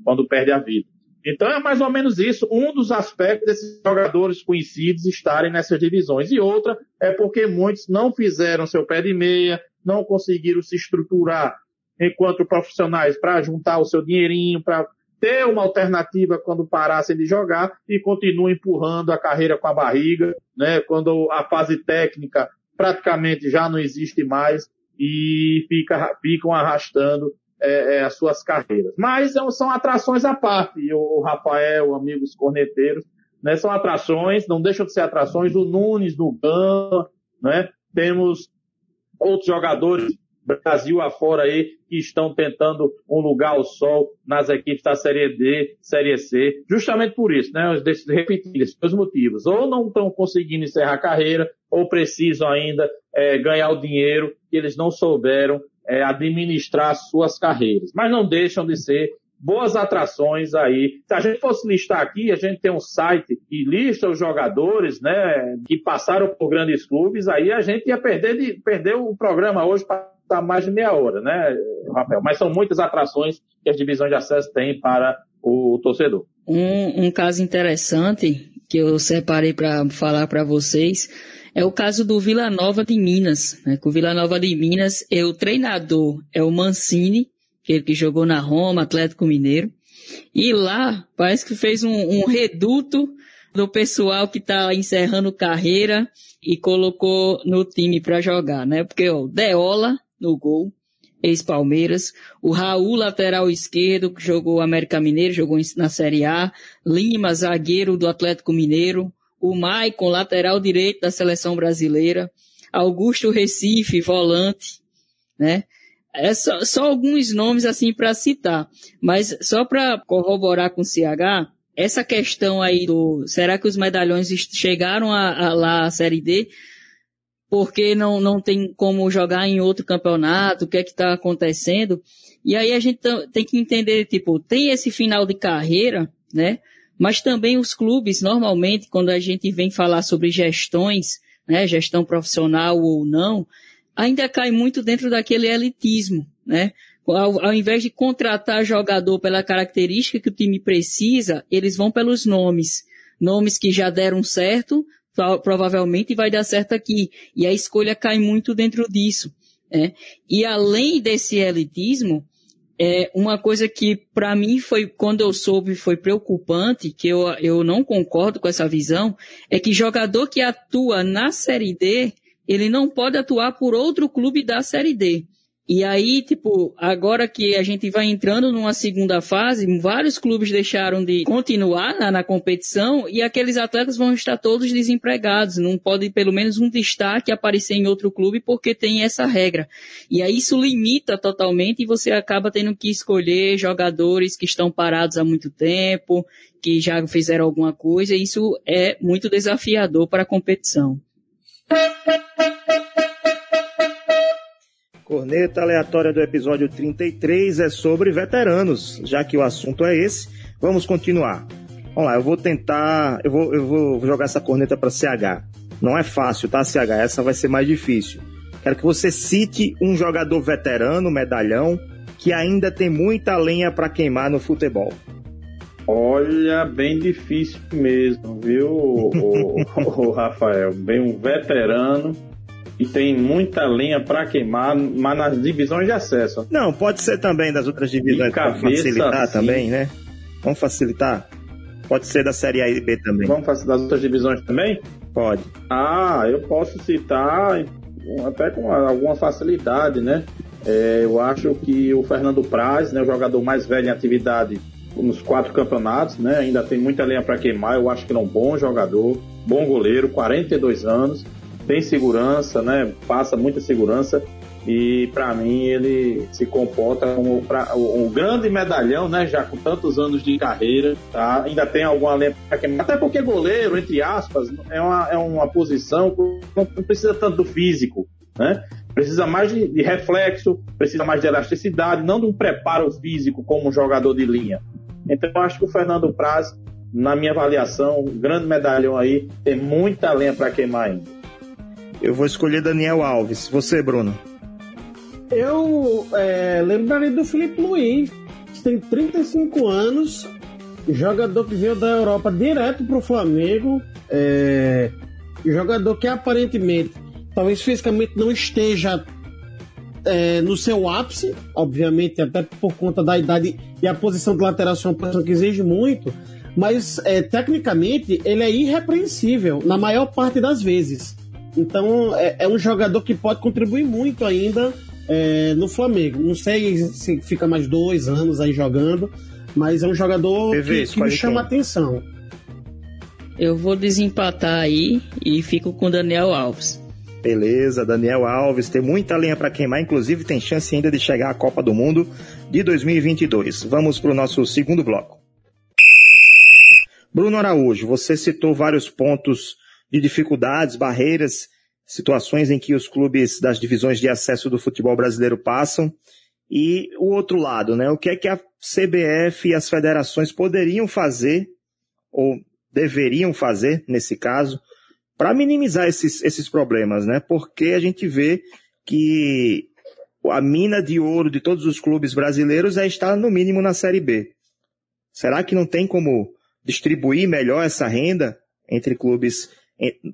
quando 0.03 0.27
perde 0.27 0.51
a 0.51 0.59
vida. 0.59 0.89
Então 1.25 1.49
é 1.49 1.59
mais 1.59 1.81
ou 1.81 1.89
menos 1.91 2.17
isso, 2.17 2.47
um 2.51 2.73
dos 2.73 2.91
aspectos 2.91 3.45
desses 3.45 3.81
jogadores 3.85 4.41
conhecidos 4.41 5.05
estarem 5.05 5.51
nessas 5.51 5.79
divisões. 5.79 6.31
E 6.31 6.39
outra 6.39 6.77
é 6.99 7.11
porque 7.11 7.45
muitos 7.45 7.87
não 7.87 8.13
fizeram 8.13 8.65
seu 8.65 8.85
pé 8.85 9.01
de 9.01 9.13
meia, 9.13 9.61
não 9.83 10.03
conseguiram 10.03 10.61
se 10.61 10.75
estruturar 10.75 11.57
enquanto 11.99 12.45
profissionais 12.45 13.19
para 13.19 13.41
juntar 13.41 13.79
o 13.79 13.85
seu 13.85 14.03
dinheirinho, 14.03 14.63
para 14.63 14.87
ter 15.19 15.45
uma 15.45 15.63
alternativa 15.63 16.37
quando 16.37 16.65
parassem 16.65 17.17
de 17.17 17.25
jogar 17.25 17.73
e 17.87 17.99
continuam 17.99 18.49
empurrando 18.49 19.11
a 19.11 19.17
carreira 19.17 19.57
com 19.57 19.67
a 19.67 19.73
barriga, 19.73 20.33
né? 20.55 20.79
Quando 20.79 21.29
a 21.31 21.43
fase 21.43 21.77
técnica 21.83 22.49
praticamente 22.77 23.49
já 23.49 23.67
não 23.67 23.77
existe 23.77 24.23
mais 24.23 24.69
e 24.97 25.65
fica, 25.67 26.17
ficam 26.21 26.53
arrastando 26.53 27.33
é, 27.61 27.97
é, 27.97 28.03
as 28.03 28.15
suas 28.15 28.43
carreiras. 28.43 28.93
Mas 28.97 29.35
é 29.35 29.51
são 29.51 29.69
atrações 29.69 30.25
à 30.25 30.33
parte. 30.33 30.93
O 30.93 31.21
Rafael, 31.21 31.93
amigos 31.95 32.35
corneteiros, 32.35 33.05
né, 33.43 33.55
são 33.55 33.71
atrações, 33.71 34.47
não 34.47 34.61
deixam 34.61 34.85
de 34.85 34.93
ser 34.93 35.01
atrações. 35.01 35.55
O 35.55 35.65
Nunes 35.65 36.15
do 36.15 36.31
GAN, 36.31 37.07
né? 37.41 37.69
Temos 37.93 38.49
outros 39.19 39.47
jogadores 39.47 40.13
Brasil 40.63 40.99
afora 40.99 41.43
aí 41.43 41.73
que 41.87 41.97
estão 41.97 42.33
tentando 42.33 42.91
um 43.07 43.19
lugar 43.19 43.55
ao 43.55 43.63
sol 43.63 44.09
nas 44.25 44.49
equipes 44.49 44.81
da 44.81 44.95
Série 44.95 45.37
D, 45.37 45.77
Série 45.79 46.17
C, 46.17 46.63
justamente 46.67 47.13
por 47.13 47.31
isso, 47.31 47.51
né? 47.53 47.75
Repetir 48.07 48.61
esses 48.61 48.75
dois 48.75 48.93
motivos. 48.93 49.45
Ou 49.45 49.67
não 49.67 49.87
estão 49.87 50.09
conseguindo 50.09 50.63
encerrar 50.63 50.93
a 50.93 50.97
carreira, 50.97 51.49
ou 51.69 51.87
precisam 51.87 52.49
ainda 52.49 52.89
é, 53.13 53.37
ganhar 53.37 53.69
o 53.69 53.79
dinheiro 53.79 54.33
que 54.49 54.57
eles 54.57 54.75
não 54.75 54.89
souberam 54.89 55.61
é, 55.89 56.03
administrar 56.03 56.95
suas 56.95 57.39
carreiras. 57.39 57.91
Mas 57.95 58.11
não 58.11 58.27
deixam 58.27 58.65
de 58.65 58.77
ser 58.77 59.09
boas 59.39 59.75
atrações 59.75 60.53
aí. 60.53 61.01
Se 61.07 61.13
a 61.13 61.19
gente 61.19 61.39
fosse 61.39 61.67
listar 61.67 62.01
aqui, 62.01 62.31
a 62.31 62.35
gente 62.35 62.59
tem 62.59 62.71
um 62.71 62.79
site 62.79 63.39
que 63.49 63.63
lista 63.65 64.09
os 64.09 64.19
jogadores, 64.19 65.01
né, 65.01 65.57
que 65.65 65.77
passaram 65.77 66.27
por 66.27 66.49
grandes 66.49 66.85
clubes, 66.85 67.27
aí 67.27 67.51
a 67.51 67.61
gente 67.61 67.87
ia 67.87 67.97
perder, 67.97 68.37
de, 68.37 68.53
perder 68.61 68.95
o 68.95 69.15
programa 69.15 69.65
hoje 69.65 69.85
para 69.85 70.41
mais 70.41 70.65
de 70.65 70.71
meia 70.71 70.93
hora, 70.93 71.21
né, 71.21 71.55
Rafael? 71.95 72.21
Mas 72.21 72.37
são 72.37 72.51
muitas 72.51 72.79
atrações 72.79 73.41
que 73.63 73.69
as 73.69 73.77
divisões 73.77 74.09
de 74.09 74.15
acesso 74.15 74.51
têm 74.53 74.79
para 74.79 75.17
o 75.41 75.79
torcedor. 75.81 76.25
Um, 76.45 77.05
um 77.05 77.11
caso 77.11 77.41
interessante 77.41 78.51
que 78.69 78.77
eu 78.77 78.99
separei 78.99 79.53
para 79.53 79.89
falar 79.89 80.27
para 80.27 80.43
vocês 80.43 81.09
é 81.53 81.65
o 81.65 81.71
caso 81.71 82.05
do 82.05 82.19
Vila 82.19 82.49
Nova 82.49 82.83
de 82.83 82.97
Minas. 82.99 83.59
Né? 83.65 83.79
o 83.83 83.91
Vila 83.91 84.13
Nova 84.13 84.39
de 84.39 84.55
Minas, 84.55 85.05
é 85.09 85.23
o 85.23 85.33
treinador 85.33 86.21
é 86.33 86.43
o 86.43 86.51
Mancini, 86.51 87.29
aquele 87.63 87.83
que 87.83 87.93
jogou 87.93 88.25
na 88.25 88.39
Roma, 88.39 88.83
Atlético 88.83 89.25
Mineiro. 89.25 89.71
E 90.33 90.53
lá 90.53 91.07
parece 91.15 91.45
que 91.45 91.55
fez 91.55 91.83
um, 91.83 91.91
um 91.93 92.25
reduto 92.25 93.09
do 93.53 93.67
pessoal 93.67 94.27
que 94.27 94.39
está 94.39 94.73
encerrando 94.73 95.31
carreira 95.31 96.09
e 96.41 96.57
colocou 96.57 97.41
no 97.45 97.65
time 97.65 97.99
para 97.99 98.21
jogar, 98.21 98.65
né? 98.65 98.83
Porque 98.83 99.09
o 99.09 99.27
Deola 99.27 99.97
no 100.19 100.37
gol, 100.37 100.71
ex-Palmeiras, 101.21 102.13
o 102.41 102.51
Raul, 102.51 102.95
lateral 102.95 103.49
esquerdo, 103.49 104.13
que 104.13 104.23
jogou 104.23 104.61
América 104.61 104.99
Mineiro, 104.99 105.33
jogou 105.33 105.59
na 105.75 105.89
Série 105.89 106.25
A, 106.25 106.51
Lima, 106.85 107.33
zagueiro 107.33 107.97
do 107.97 108.07
Atlético 108.07 108.53
Mineiro, 108.53 109.11
o 109.39 109.55
Maicon, 109.55 110.09
lateral 110.09 110.59
direito 110.59 111.01
da 111.01 111.11
seleção 111.11 111.55
brasileira, 111.55 112.31
Augusto 112.71 113.29
Recife, 113.29 114.01
volante, 114.01 114.81
né? 115.37 115.63
É 116.13 116.33
só, 116.33 116.61
só 116.61 116.83
alguns 116.85 117.33
nomes 117.33 117.65
assim 117.65 117.93
para 117.93 118.13
citar, 118.13 118.67
mas 119.01 119.37
só 119.41 119.63
para 119.63 119.99
corroborar 119.99 120.71
com 120.71 120.81
o 120.81 120.85
CH, 120.85 121.51
essa 121.75 122.03
questão 122.03 122.61
aí 122.61 122.85
do 122.85 123.25
será 123.27 123.57
que 123.57 123.67
os 123.67 123.77
medalhões 123.77 124.27
chegaram 124.27 125.13
a, 125.13 125.47
a 125.47 125.53
lá 125.53 125.85
à 125.85 125.91
Série 125.91 126.19
D? 126.19 126.49
Porque 127.49 127.95
não, 127.95 128.19
não 128.19 128.41
tem 128.41 128.73
como 128.75 129.09
jogar 129.09 129.47
em 129.47 129.61
outro 129.61 129.85
campeonato, 129.85 130.65
o 130.65 130.67
que 130.67 130.77
é 130.77 130.83
que 130.83 130.89
está 130.89 131.13
acontecendo? 131.13 132.01
E 132.43 132.55
aí 132.55 132.73
a 132.73 132.79
gente 132.79 132.99
tem 133.31 133.45
que 133.45 133.57
entender, 133.57 134.05
tipo, 134.05 134.39
tem 134.39 134.69
esse 134.71 134.91
final 134.91 135.25
de 135.25 135.33
carreira, 135.33 136.11
né? 136.33 136.59
Mas 136.99 137.21
também 137.21 137.57
os 137.57 137.73
clubes, 137.73 138.21
normalmente, 138.21 138.89
quando 138.89 139.09
a 139.09 139.19
gente 139.19 139.49
vem 139.51 139.71
falar 139.71 140.01
sobre 140.01 140.29
gestões, 140.29 141.21
né, 141.47 141.65
gestão 141.65 142.03
profissional 142.03 142.77
ou 142.77 143.05
não, 143.05 143.47
ainda 143.95 144.27
cai 144.27 144.51
muito 144.51 144.83
dentro 144.83 145.09
daquele 145.09 145.47
elitismo, 145.47 146.27
né? 146.45 146.73
Ao, 147.07 147.43
ao, 147.43 147.53
invés 147.53 147.81
de 147.81 147.89
contratar 147.89 148.63
jogador 148.63 149.17
pela 149.17 149.41
característica 149.41 150.19
que 150.19 150.29
o 150.29 150.35
time 150.35 150.59
precisa, 150.59 151.43
eles 151.49 151.75
vão 151.75 151.89
pelos 151.89 152.23
nomes. 152.23 152.83
Nomes 153.19 153.57
que 153.57 153.71
já 153.71 153.89
deram 153.89 154.21
certo, 154.21 154.85
provavelmente 155.43 156.13
vai 156.13 156.29
dar 156.29 156.43
certo 156.43 156.73
aqui. 156.73 157.09
E 157.35 157.47
a 157.47 157.53
escolha 157.53 157.95
cai 157.95 158.19
muito 158.19 158.53
dentro 158.53 158.87
disso. 158.87 159.33
Né? 159.71 159.93
E 160.29 160.45
além 160.45 161.01
desse 161.01 161.37
elitismo, 161.37 162.23
é, 162.79 163.11
uma 163.13 163.37
coisa 163.37 163.67
que 163.67 163.97
para 164.13 164.33
mim 164.33 164.57
foi, 164.57 164.87
quando 164.87 165.19
eu 165.19 165.33
soube, 165.33 165.75
foi 165.75 165.97
preocupante, 165.97 166.91
que 166.91 167.09
eu, 167.09 167.27
eu 167.39 167.61
não 167.61 167.83
concordo 167.83 168.39
com 168.39 168.47
essa 168.47 168.67
visão, 168.67 169.17
é 169.49 169.59
que 169.59 169.73
jogador 169.73 170.27
que 170.27 170.39
atua 170.39 171.03
na 171.03 171.31
Série 171.31 171.73
D, 171.73 172.13
ele 172.47 172.69
não 172.69 172.89
pode 172.89 173.17
atuar 173.17 173.51
por 173.51 173.75
outro 173.75 174.07
clube 174.07 174.45
da 174.45 174.61
Série 174.61 174.93
D. 174.93 175.25
E 175.71 175.83
aí, 175.83 176.23
tipo, 176.23 176.73
agora 176.75 177.27
que 177.27 177.55
a 177.55 177.61
gente 177.61 177.91
vai 177.91 178.05
entrando 178.05 178.51
numa 178.51 178.73
segunda 178.73 179.21
fase, 179.21 179.67
vários 179.77 180.17
clubes 180.17 180.49
deixaram 180.49 181.05
de 181.05 181.23
continuar 181.25 181.93
na, 181.99 182.09
na, 182.09 182.23
competição 182.23 183.07
e 183.07 183.21
aqueles 183.21 183.55
atletas 183.55 183.95
vão 183.95 184.11
estar 184.11 184.35
todos 184.35 184.73
desempregados. 184.73 185.57
Não 185.57 185.77
pode 185.77 186.09
pelo 186.09 186.33
menos 186.33 186.57
um 186.57 186.71
destaque 186.71 187.31
aparecer 187.31 187.75
em 187.75 187.85
outro 187.85 188.09
clube 188.09 188.39
porque 188.39 188.73
tem 188.73 189.03
essa 189.03 189.27
regra. 189.27 189.69
E 190.09 190.23
aí 190.23 190.37
isso 190.37 190.59
limita 190.59 191.19
totalmente 191.19 191.83
e 191.83 191.85
você 191.85 192.09
acaba 192.09 192.49
tendo 192.49 192.75
que 192.75 192.89
escolher 192.89 193.55
jogadores 193.55 194.35
que 194.35 194.45
estão 194.45 194.71
parados 194.71 195.17
há 195.17 195.23
muito 195.23 195.51
tempo, 195.51 196.25
que 196.63 196.81
já 196.81 197.05
fizeram 197.05 197.45
alguma 197.45 197.71
coisa. 197.71 198.15
E 198.15 198.23
isso 198.23 198.59
é 198.67 198.97
muito 198.99 199.29
desafiador 199.29 200.07
para 200.07 200.23
a 200.23 200.25
competição. 200.25 200.99
Corneta 205.09 205.63
aleatória 205.63 206.13
do 206.13 206.21
episódio 206.21 206.69
33 206.69 207.61
é 207.61 207.69
sobre 207.71 208.11
veteranos. 208.11 209.01
Já 209.03 209.23
que 209.23 209.35
o 209.35 209.41
assunto 209.41 209.83
é 209.83 209.97
esse, 209.97 210.29
vamos 210.61 210.85
continuar. 210.85 211.47
Vamos 211.95 212.11
lá, 212.11 212.13
eu 212.13 212.21
vou 212.21 212.37
tentar. 212.37 213.19
Eu 213.23 213.31
vou, 213.31 213.51
eu 213.51 213.65
vou 213.65 214.05
jogar 214.05 214.25
essa 214.25 214.39
corneta 214.39 214.77
para 214.77 214.91
CH. 214.91 215.41
Não 215.81 215.97
é 215.97 216.03
fácil, 216.03 216.47
tá, 216.47 216.63
CH? 216.63 216.91
Essa 216.91 217.23
vai 217.23 217.33
ser 217.33 217.47
mais 217.47 217.65
difícil. 217.65 218.21
Quero 218.61 218.75
que 218.75 218.83
você 218.83 219.09
cite 219.09 219.73
um 219.81 219.95
jogador 219.95 220.39
veterano, 220.41 221.09
medalhão, 221.09 221.79
que 222.19 222.31
ainda 222.31 222.69
tem 222.69 222.87
muita 222.87 223.35
lenha 223.35 223.71
para 223.71 223.89
queimar 223.89 224.29
no 224.29 224.39
futebol. 224.39 224.93
Olha, 225.87 226.65
bem 226.65 226.99
difícil 226.99 227.59
mesmo, 227.73 228.39
viu, 228.39 228.67
o, 228.67 229.09
o, 229.09 229.63
o 230.05 230.11
Rafael? 230.11 230.71
Bem 230.71 231.01
um 231.01 231.17
veterano 231.17 232.28
e 232.79 232.85
tem 232.85 233.15
muita 233.15 233.65
lenha 233.65 233.99
para 233.99 234.25
queimar, 234.25 234.73
mas 234.75 235.17
nas 235.17 235.41
divisões 235.41 235.85
de 235.85 235.91
acesso. 235.91 236.47
Não, 236.49 236.71
pode 236.71 237.01
ser 237.01 237.19
também 237.19 237.51
das 237.51 237.67
outras 237.67 237.91
divisões 237.91 238.33
para 238.33 238.55
facilitar 238.55 239.23
assim. 239.23 239.33
também, 239.33 239.69
né? 239.69 239.89
Vamos 240.41 240.57
facilitar? 240.57 241.27
Pode 241.89 242.07
ser 242.07 242.23
da 242.23 242.31
Série 242.31 242.61
A 242.61 242.69
e 242.69 242.79
B 242.79 242.97
também. 243.03 243.27
Vamos 243.27 243.45
fazer 243.45 243.67
das 243.67 243.81
outras 243.81 243.99
divisões 243.99 244.41
também? 244.45 244.79
Pode. 245.13 245.43
Ah, 245.69 246.23
eu 246.29 246.39
posso 246.41 246.79
citar 246.83 247.65
até 248.25 248.49
com 248.51 248.71
alguma 248.71 249.15
facilidade, 249.15 249.99
né? 249.99 250.23
É, 250.65 251.01
eu 251.03 251.19
acho 251.19 251.53
que 251.55 251.93
o 251.93 252.03
Fernando 252.03 252.41
Praz, 252.43 252.93
né, 252.93 253.01
o 253.01 253.05
jogador 253.05 253.41
mais 253.41 253.65
velho 253.65 253.87
em 253.87 253.89
atividade 253.89 254.59
nos 254.95 255.21
quatro 255.21 255.51
campeonatos, 255.51 256.17
né? 256.17 256.37
Ainda 256.37 256.63
tem 256.63 256.77
muita 256.77 257.03
lenha 257.03 257.21
para 257.21 257.37
queimar. 257.37 257.75
Eu 257.75 257.89
acho 257.89 258.05
que 258.05 258.11
ele 258.13 258.19
é 258.19 258.21
um 258.21 258.27
bom 258.27 258.57
jogador, 258.57 259.19
bom 259.45 259.65
goleiro, 259.65 260.07
42 260.09 260.85
anos 260.85 261.25
tem 261.69 261.83
segurança, 261.83 262.63
né? 262.63 262.91
Passa 263.07 263.37
muita 263.37 263.61
segurança 263.61 264.23
e 264.65 265.07
para 265.13 265.35
mim 265.35 265.67
ele 265.67 266.27
se 266.31 266.43
comporta 266.43 267.13
como 267.13 267.45
um 267.75 268.09
grande 268.09 268.49
medalhão, 268.49 269.07
né? 269.07 269.27
Já 269.27 269.43
com 269.43 269.55
tantos 269.55 269.99
anos 269.99 270.23
de 270.23 270.39
carreira, 270.39 270.97
tá? 271.11 271.43
Ainda 271.43 271.67
tem 271.67 271.83
alguma 271.83 272.15
lembrança, 272.15 272.43
até 272.79 272.97
porque 272.97 273.21
goleiro, 273.21 273.77
entre 273.77 274.01
aspas, 274.01 274.51
é 274.71 274.81
uma, 274.81 275.09
é 275.11 275.17
uma 275.17 275.47
posição 275.47 276.09
que 276.09 276.41
não 276.55 276.65
precisa 276.65 277.13
tanto 277.13 277.37
do 277.37 277.45
físico, 277.45 278.07
né? 278.35 278.63
Precisa 278.95 279.27
mais 279.27 279.53
de, 279.53 279.67
de, 279.67 279.83
reflexo, 279.83 280.59
precisa 280.75 281.05
mais 281.05 281.21
de 281.21 281.27
elasticidade, 281.27 282.01
não 282.01 282.19
de 282.19 282.25
um 282.25 282.33
preparo 282.33 282.91
físico 282.93 283.43
como 283.43 283.69
um 283.69 283.71
jogador 283.71 284.15
de 284.15 284.25
linha. 284.25 284.59
Então, 285.07 285.29
eu 285.35 285.41
acho 285.43 285.59
que 285.59 285.65
o 285.65 285.71
Fernando 285.71 286.11
Praz, 286.11 286.47
na 286.91 287.15
minha 287.15 287.31
avaliação, 287.31 287.99
um 287.99 288.05
grande 288.05 288.47
medalhão 288.47 288.97
aí, 288.97 289.29
tem 289.43 289.55
muita 289.55 290.11
lenha 290.13 290.33
para 290.33 290.49
queimar 290.49 290.89
ainda. 290.89 291.18
Eu 292.01 292.13
vou 292.13 292.25
escolher 292.25 292.61
Daniel 292.61 293.03
Alves. 293.03 293.47
Você, 293.49 293.81
Bruno? 293.81 294.17
Eu 295.31 296.07
é, 296.13 296.61
lembrarei 296.65 297.09
do 297.09 297.23
Felipe 297.23 297.61
Luiz, 297.61 298.09
que 298.53 298.61
tem 298.63 298.79
35 298.79 299.67
anos, 299.67 300.27
jogador 300.87 301.45
que 301.45 301.55
veio 301.55 301.75
da 301.75 301.87
Europa 301.87 302.31
direto 302.31 302.83
para 302.83 302.97
o 302.97 303.01
Flamengo, 303.01 303.81
é, 304.09 304.91
jogador 305.45 305.95
que 305.97 306.07
aparentemente, 306.07 306.93
talvez 307.35 307.61
fisicamente 307.61 308.13
não 308.15 308.31
esteja 308.31 309.03
é, 310.03 310.41
no 310.41 310.57
seu 310.57 310.89
ápice, 310.89 311.35
obviamente, 311.55 312.21
até 312.21 312.41
por 312.41 312.73
conta 312.73 313.03
da 313.03 313.17
idade 313.17 313.59
e 313.81 313.87
a 313.87 313.93
posição 313.93 314.35
de 314.35 314.41
lateral 314.41 314.73
é 314.73 314.87
uma 314.87 314.93
posição 314.95 315.23
que 315.23 315.31
exige 315.31 315.61
muito, 315.61 316.13
mas 316.55 316.99
é, 317.05 317.21
tecnicamente 317.21 318.19
ele 318.25 318.43
é 318.43 318.49
irrepreensível 318.49 319.61
na 319.63 319.77
maior 319.77 320.07
parte 320.07 320.41
das 320.41 320.61
vezes. 320.61 321.15
Então 321.59 322.15
é, 322.15 322.37
é 322.39 322.47
um 322.47 322.57
jogador 322.57 323.01
que 323.01 323.13
pode 323.13 323.41
contribuir 323.41 323.83
muito 323.83 324.23
ainda 324.23 324.73
é, 325.07 325.53
no 325.55 325.67
Flamengo. 325.67 326.19
Não 326.19 326.35
sei 326.35 326.77
se 326.77 327.21
fica 327.21 327.47
mais 327.47 327.67
dois 327.67 328.07
anos 328.07 328.39
aí 328.39 328.53
jogando, 328.53 329.11
mas 329.53 329.83
é 329.83 329.87
um 329.87 329.93
jogador 329.93 330.51
TV, 330.51 330.85
que, 330.85 330.93
que 330.93 331.01
me 331.01 331.11
chama 331.11 331.41
a 331.41 331.43
atenção. 331.43 332.01
Eu 333.37 333.57
vou 333.57 333.75
desempatar 333.75 334.61
aí 334.61 335.01
e 335.23 335.41
fico 335.41 335.73
com 335.73 335.89
Daniel 335.89 336.33
Alves. 336.33 336.81
Beleza, 337.21 337.85
Daniel 337.85 338.25
Alves 338.25 338.69
tem 338.69 338.81
muita 338.81 339.17
lenha 339.17 339.35
para 339.35 339.51
queimar, 339.51 339.81
inclusive 339.81 340.23
tem 340.23 340.39
chance 340.39 340.73
ainda 340.73 340.89
de 340.89 340.99
chegar 340.99 341.29
à 341.29 341.33
Copa 341.33 341.61
do 341.61 341.73
Mundo 341.73 342.07
de 342.49 342.63
2022. 342.63 343.63
Vamos 343.63 343.99
para 343.99 344.11
o 344.11 344.15
nosso 344.15 344.45
segundo 344.45 344.83
bloco. 344.83 345.19
Bruno 347.13 347.37
Araújo, 347.37 347.87
você 347.87 348.15
citou 348.15 348.53
vários 348.53 348.89
pontos 348.89 349.57
de 349.91 349.99
dificuldades, 349.99 350.75
barreiras 350.75 351.47
situações 351.85 352.51
em 352.51 352.59
que 352.59 352.75
os 352.75 352.87
clubes 352.87 353.39
das 353.39 353.59
divisões 353.59 353.99
de 353.99 354.07
acesso 354.07 354.49
do 354.49 354.59
futebol 354.59 354.95
brasileiro 354.95 355.37
passam. 355.37 355.91
E 356.49 356.89
o 356.97 357.13
outro 357.13 357.37
lado, 357.37 357.75
né? 357.75 357.89
O 357.89 357.97
que 357.97 358.09
é 358.09 358.15
que 358.15 358.27
a 358.27 358.37
CBF 358.37 359.49
e 359.49 359.53
as 359.55 359.69
federações 359.69 360.31
poderiam 360.31 360.87
fazer, 360.87 361.47
ou 362.11 362.39
deveriam 362.71 363.33
fazer, 363.33 363.83
nesse 363.87 364.15
caso, 364.15 364.59
para 365.17 365.33
minimizar 365.33 365.87
esses, 365.87 366.23
esses 366.23 366.47
problemas, 366.47 367.05
né? 367.05 367.19
Porque 367.19 367.69
a 367.69 367.79
gente 367.79 368.07
vê 368.07 368.41
que 368.85 369.67
a 370.25 370.41
mina 370.41 370.81
de 370.81 370.99
ouro 370.99 371.29
de 371.29 371.39
todos 371.39 371.65
os 371.65 371.79
clubes 371.79 372.13
brasileiros 372.13 372.77
é 372.77 372.85
estar 372.85 373.15
no 373.15 373.31
mínimo 373.31 373.61
na 373.61 373.73
Série 373.73 373.99
B. 373.99 374.31
Será 375.11 375.43
que 375.43 375.55
não 375.55 375.65
tem 375.65 375.87
como 375.87 376.31
distribuir 376.63 377.27
melhor 377.27 377.65
essa 377.65 377.87
renda 377.87 378.37
entre 378.69 378.95
clubes 378.95 379.49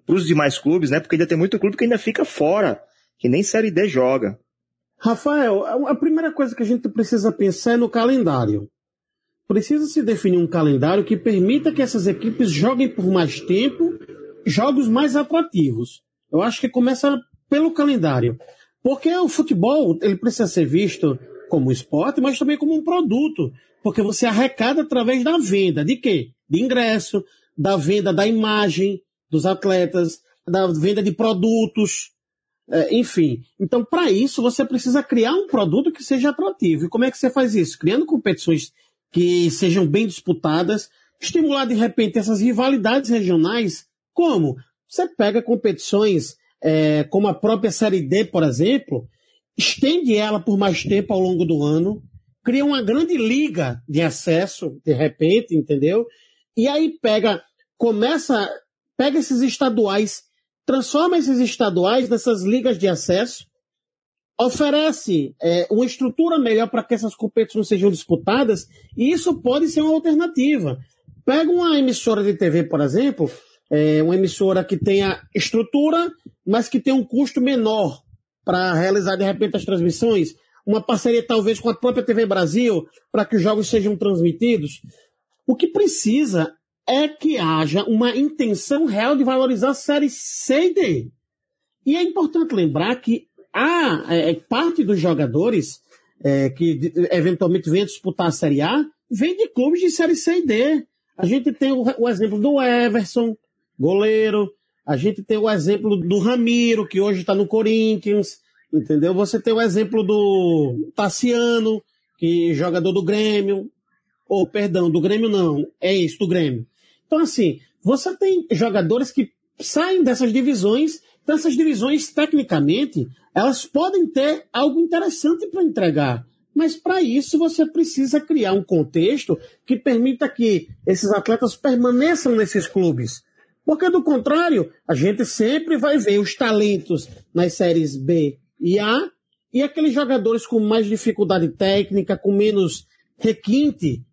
para 0.05 0.15
os 0.15 0.25
demais 0.25 0.57
clubes, 0.57 0.91
né? 0.91 0.99
Porque 0.99 1.15
ainda 1.15 1.27
tem 1.27 1.37
muito 1.37 1.59
clube 1.59 1.75
que 1.75 1.83
ainda 1.83 1.97
fica 1.97 2.23
fora, 2.23 2.81
que 3.17 3.27
nem 3.27 3.43
Série 3.43 3.71
D 3.71 3.87
joga. 3.87 4.39
Rafael, 4.99 5.65
a 5.87 5.95
primeira 5.95 6.31
coisa 6.31 6.55
que 6.55 6.63
a 6.63 6.65
gente 6.65 6.87
precisa 6.89 7.31
pensar 7.31 7.73
é 7.73 7.77
no 7.77 7.89
calendário. 7.89 8.69
Precisa 9.47 9.85
se 9.85 10.01
definir 10.01 10.37
um 10.37 10.47
calendário 10.47 11.03
que 11.03 11.17
permita 11.17 11.71
que 11.71 11.81
essas 11.81 12.07
equipes 12.07 12.49
joguem 12.49 12.89
por 12.89 13.05
mais 13.05 13.39
tempo, 13.39 13.99
jogos 14.45 14.87
mais 14.87 15.15
atrativos. 15.15 16.01
Eu 16.31 16.41
acho 16.41 16.59
que 16.59 16.69
começa 16.69 17.19
pelo 17.49 17.73
calendário. 17.73 18.37
Porque 18.81 19.13
o 19.15 19.27
futebol, 19.27 19.97
ele 20.01 20.15
precisa 20.15 20.47
ser 20.47 20.65
visto 20.65 21.19
como 21.49 21.71
esporte, 21.71 22.21
mas 22.21 22.39
também 22.39 22.57
como 22.57 22.73
um 22.73 22.83
produto. 22.83 23.51
Porque 23.83 24.01
você 24.01 24.25
arrecada 24.25 24.81
através 24.81 25.23
da 25.23 25.37
venda. 25.37 25.85
De 25.85 25.95
quê? 25.97 26.29
De 26.49 26.61
ingresso, 26.61 27.23
da 27.57 27.77
venda 27.77 28.11
da 28.11 28.25
imagem, 28.25 29.01
dos 29.35 29.45
atletas, 29.45 30.21
da 30.47 30.67
venda 30.67 31.03
de 31.03 31.11
produtos, 31.11 32.11
é, 32.69 32.95
enfim. 32.95 33.43
Então, 33.59 33.83
para 33.83 34.09
isso, 34.09 34.41
você 34.41 34.65
precisa 34.65 35.03
criar 35.03 35.33
um 35.33 35.47
produto 35.47 35.91
que 35.91 36.03
seja 36.03 36.29
atrativo. 36.29 36.85
E 36.85 36.89
como 36.89 37.03
é 37.03 37.11
que 37.11 37.17
você 37.17 37.29
faz 37.29 37.55
isso? 37.55 37.77
Criando 37.77 38.05
competições 38.05 38.71
que 39.11 39.49
sejam 39.51 39.85
bem 39.85 40.07
disputadas, 40.07 40.89
estimular 41.21 41.65
de 41.65 41.75
repente 41.75 42.17
essas 42.17 42.41
rivalidades 42.41 43.09
regionais. 43.09 43.85
Como? 44.13 44.55
Você 44.87 45.07
pega 45.07 45.41
competições 45.41 46.35
é, 46.63 47.03
como 47.03 47.27
a 47.27 47.33
própria 47.33 47.71
Série 47.71 48.01
D, 48.01 48.25
por 48.25 48.43
exemplo, 48.43 49.07
estende 49.57 50.15
ela 50.15 50.39
por 50.39 50.57
mais 50.57 50.83
tempo 50.83 51.13
ao 51.13 51.19
longo 51.19 51.45
do 51.45 51.63
ano, 51.63 52.01
cria 52.43 52.65
uma 52.65 52.81
grande 52.81 53.17
liga 53.17 53.81
de 53.87 54.01
acesso, 54.01 54.79
de 54.85 54.93
repente, 54.93 55.55
entendeu? 55.55 56.05
E 56.55 56.67
aí 56.67 56.97
pega, 57.01 57.43
começa 57.77 58.49
pega 58.97 59.19
esses 59.19 59.41
estaduais, 59.41 60.23
transforma 60.65 61.17
esses 61.17 61.39
estaduais 61.39 62.09
nessas 62.09 62.43
ligas 62.43 62.77
de 62.77 62.87
acesso, 62.87 63.45
oferece 64.39 65.35
é, 65.41 65.67
uma 65.71 65.85
estrutura 65.85 66.37
melhor 66.37 66.69
para 66.69 66.83
que 66.83 66.93
essas 66.93 67.15
competições 67.15 67.67
sejam 67.67 67.89
disputadas, 67.89 68.67
e 68.97 69.11
isso 69.11 69.41
pode 69.41 69.69
ser 69.69 69.81
uma 69.81 69.93
alternativa. 69.93 70.77
Pega 71.25 71.49
uma 71.49 71.77
emissora 71.79 72.23
de 72.23 72.33
TV, 72.33 72.63
por 72.63 72.81
exemplo, 72.81 73.31
é, 73.71 74.03
uma 74.03 74.15
emissora 74.15 74.63
que 74.63 74.77
tenha 74.77 75.21
estrutura, 75.33 76.11
mas 76.45 76.67
que 76.67 76.79
tenha 76.79 76.95
um 76.95 77.03
custo 77.03 77.41
menor 77.41 78.01
para 78.43 78.73
realizar 78.73 79.15
de 79.15 79.23
repente 79.23 79.57
as 79.57 79.65
transmissões, 79.65 80.35
uma 80.65 80.81
parceria 80.81 81.25
talvez 81.25 81.59
com 81.59 81.69
a 81.69 81.75
própria 81.75 82.03
TV 82.03 82.25
Brasil 82.25 82.85
para 83.11 83.25
que 83.25 83.35
os 83.35 83.41
jogos 83.41 83.67
sejam 83.67 83.95
transmitidos. 83.97 84.81
O 85.47 85.55
que 85.55 85.67
precisa 85.67 86.53
é 86.87 87.07
que 87.07 87.37
haja 87.37 87.83
uma 87.83 88.15
intenção 88.15 88.85
real 88.85 89.15
de 89.15 89.23
valorizar 89.23 89.69
a 89.69 89.73
série 89.73 90.09
C 90.09 90.67
e 90.67 90.73
D. 90.73 91.11
E 91.85 91.95
é 91.95 92.01
importante 92.01 92.53
lembrar 92.53 92.95
que 92.97 93.27
há 93.53 94.05
é, 94.09 94.31
é 94.31 94.33
parte 94.33 94.83
dos 94.83 94.99
jogadores 94.99 95.81
é, 96.23 96.49
que 96.49 96.91
eventualmente 97.11 97.69
vêm 97.69 97.85
disputar 97.85 98.27
a 98.27 98.31
Série 98.31 98.61
A 98.61 98.85
vem 99.09 99.35
de 99.35 99.47
clubes 99.49 99.81
de 99.81 99.89
Série 99.89 100.15
C 100.15 100.39
e 100.39 100.45
D. 100.45 100.85
A 101.17 101.25
gente 101.25 101.51
tem 101.53 101.71
o, 101.71 101.83
o 101.97 102.09
exemplo 102.09 102.39
do 102.39 102.61
Everson, 102.61 103.35
goleiro. 103.79 104.51
A 104.85 104.97
gente 104.97 105.23
tem 105.23 105.37
o 105.37 105.49
exemplo 105.49 105.97
do 105.97 106.19
Ramiro, 106.19 106.87
que 106.87 107.01
hoje 107.01 107.21
está 107.21 107.33
no 107.33 107.47
Corinthians. 107.47 108.39
Entendeu? 108.73 109.13
Você 109.13 109.39
tem 109.39 109.53
o 109.53 109.61
exemplo 109.61 110.03
do 110.03 110.91
Tassiano, 110.95 111.81
que 112.17 112.51
é 112.51 112.53
jogador 112.53 112.91
do 112.91 113.03
Grêmio. 113.03 113.69
Ou, 114.27 114.41
oh, 114.41 114.47
perdão, 114.47 114.89
do 114.89 114.99
Grêmio 114.99 115.29
não. 115.29 115.65
É 115.79 115.93
isso, 115.93 116.17
do 116.19 116.27
Grêmio. 116.27 116.65
Então, 117.05 117.19
assim, 117.19 117.59
você 117.83 118.15
tem 118.17 118.47
jogadores 118.51 119.11
que 119.11 119.31
saem 119.59 120.03
dessas 120.03 120.33
divisões, 120.33 121.01
então 121.23 121.35
essas 121.35 121.55
divisões, 121.55 122.11
tecnicamente, 122.11 123.07
elas 123.33 123.65
podem 123.65 124.07
ter 124.07 124.45
algo 124.51 124.79
interessante 124.79 125.47
para 125.47 125.63
entregar. 125.63 126.25
Mas 126.53 126.75
para 126.75 127.01
isso 127.01 127.37
você 127.37 127.65
precisa 127.65 128.21
criar 128.21 128.53
um 128.53 128.63
contexto 128.63 129.37
que 129.65 129.75
permita 129.75 130.29
que 130.29 130.69
esses 130.87 131.11
atletas 131.11 131.55
permaneçam 131.55 132.33
nesses 132.33 132.65
clubes. 132.65 133.23
Porque 133.65 133.89
do 133.89 134.03
contrário, 134.03 134.71
a 134.87 134.95
gente 134.95 135.25
sempre 135.25 135.77
vai 135.77 135.97
ver 135.97 136.19
os 136.19 136.33
talentos 136.35 137.09
nas 137.33 137.53
séries 137.53 137.97
B 137.97 138.37
e 138.59 138.79
A 138.79 139.09
e 139.51 139.61
aqueles 139.63 139.93
jogadores 139.93 140.45
com 140.45 140.59
mais 140.59 140.85
dificuldade 140.85 141.49
técnica, 141.49 142.17
com 142.17 142.31
menos 142.31 142.87
requinte 143.17 144.05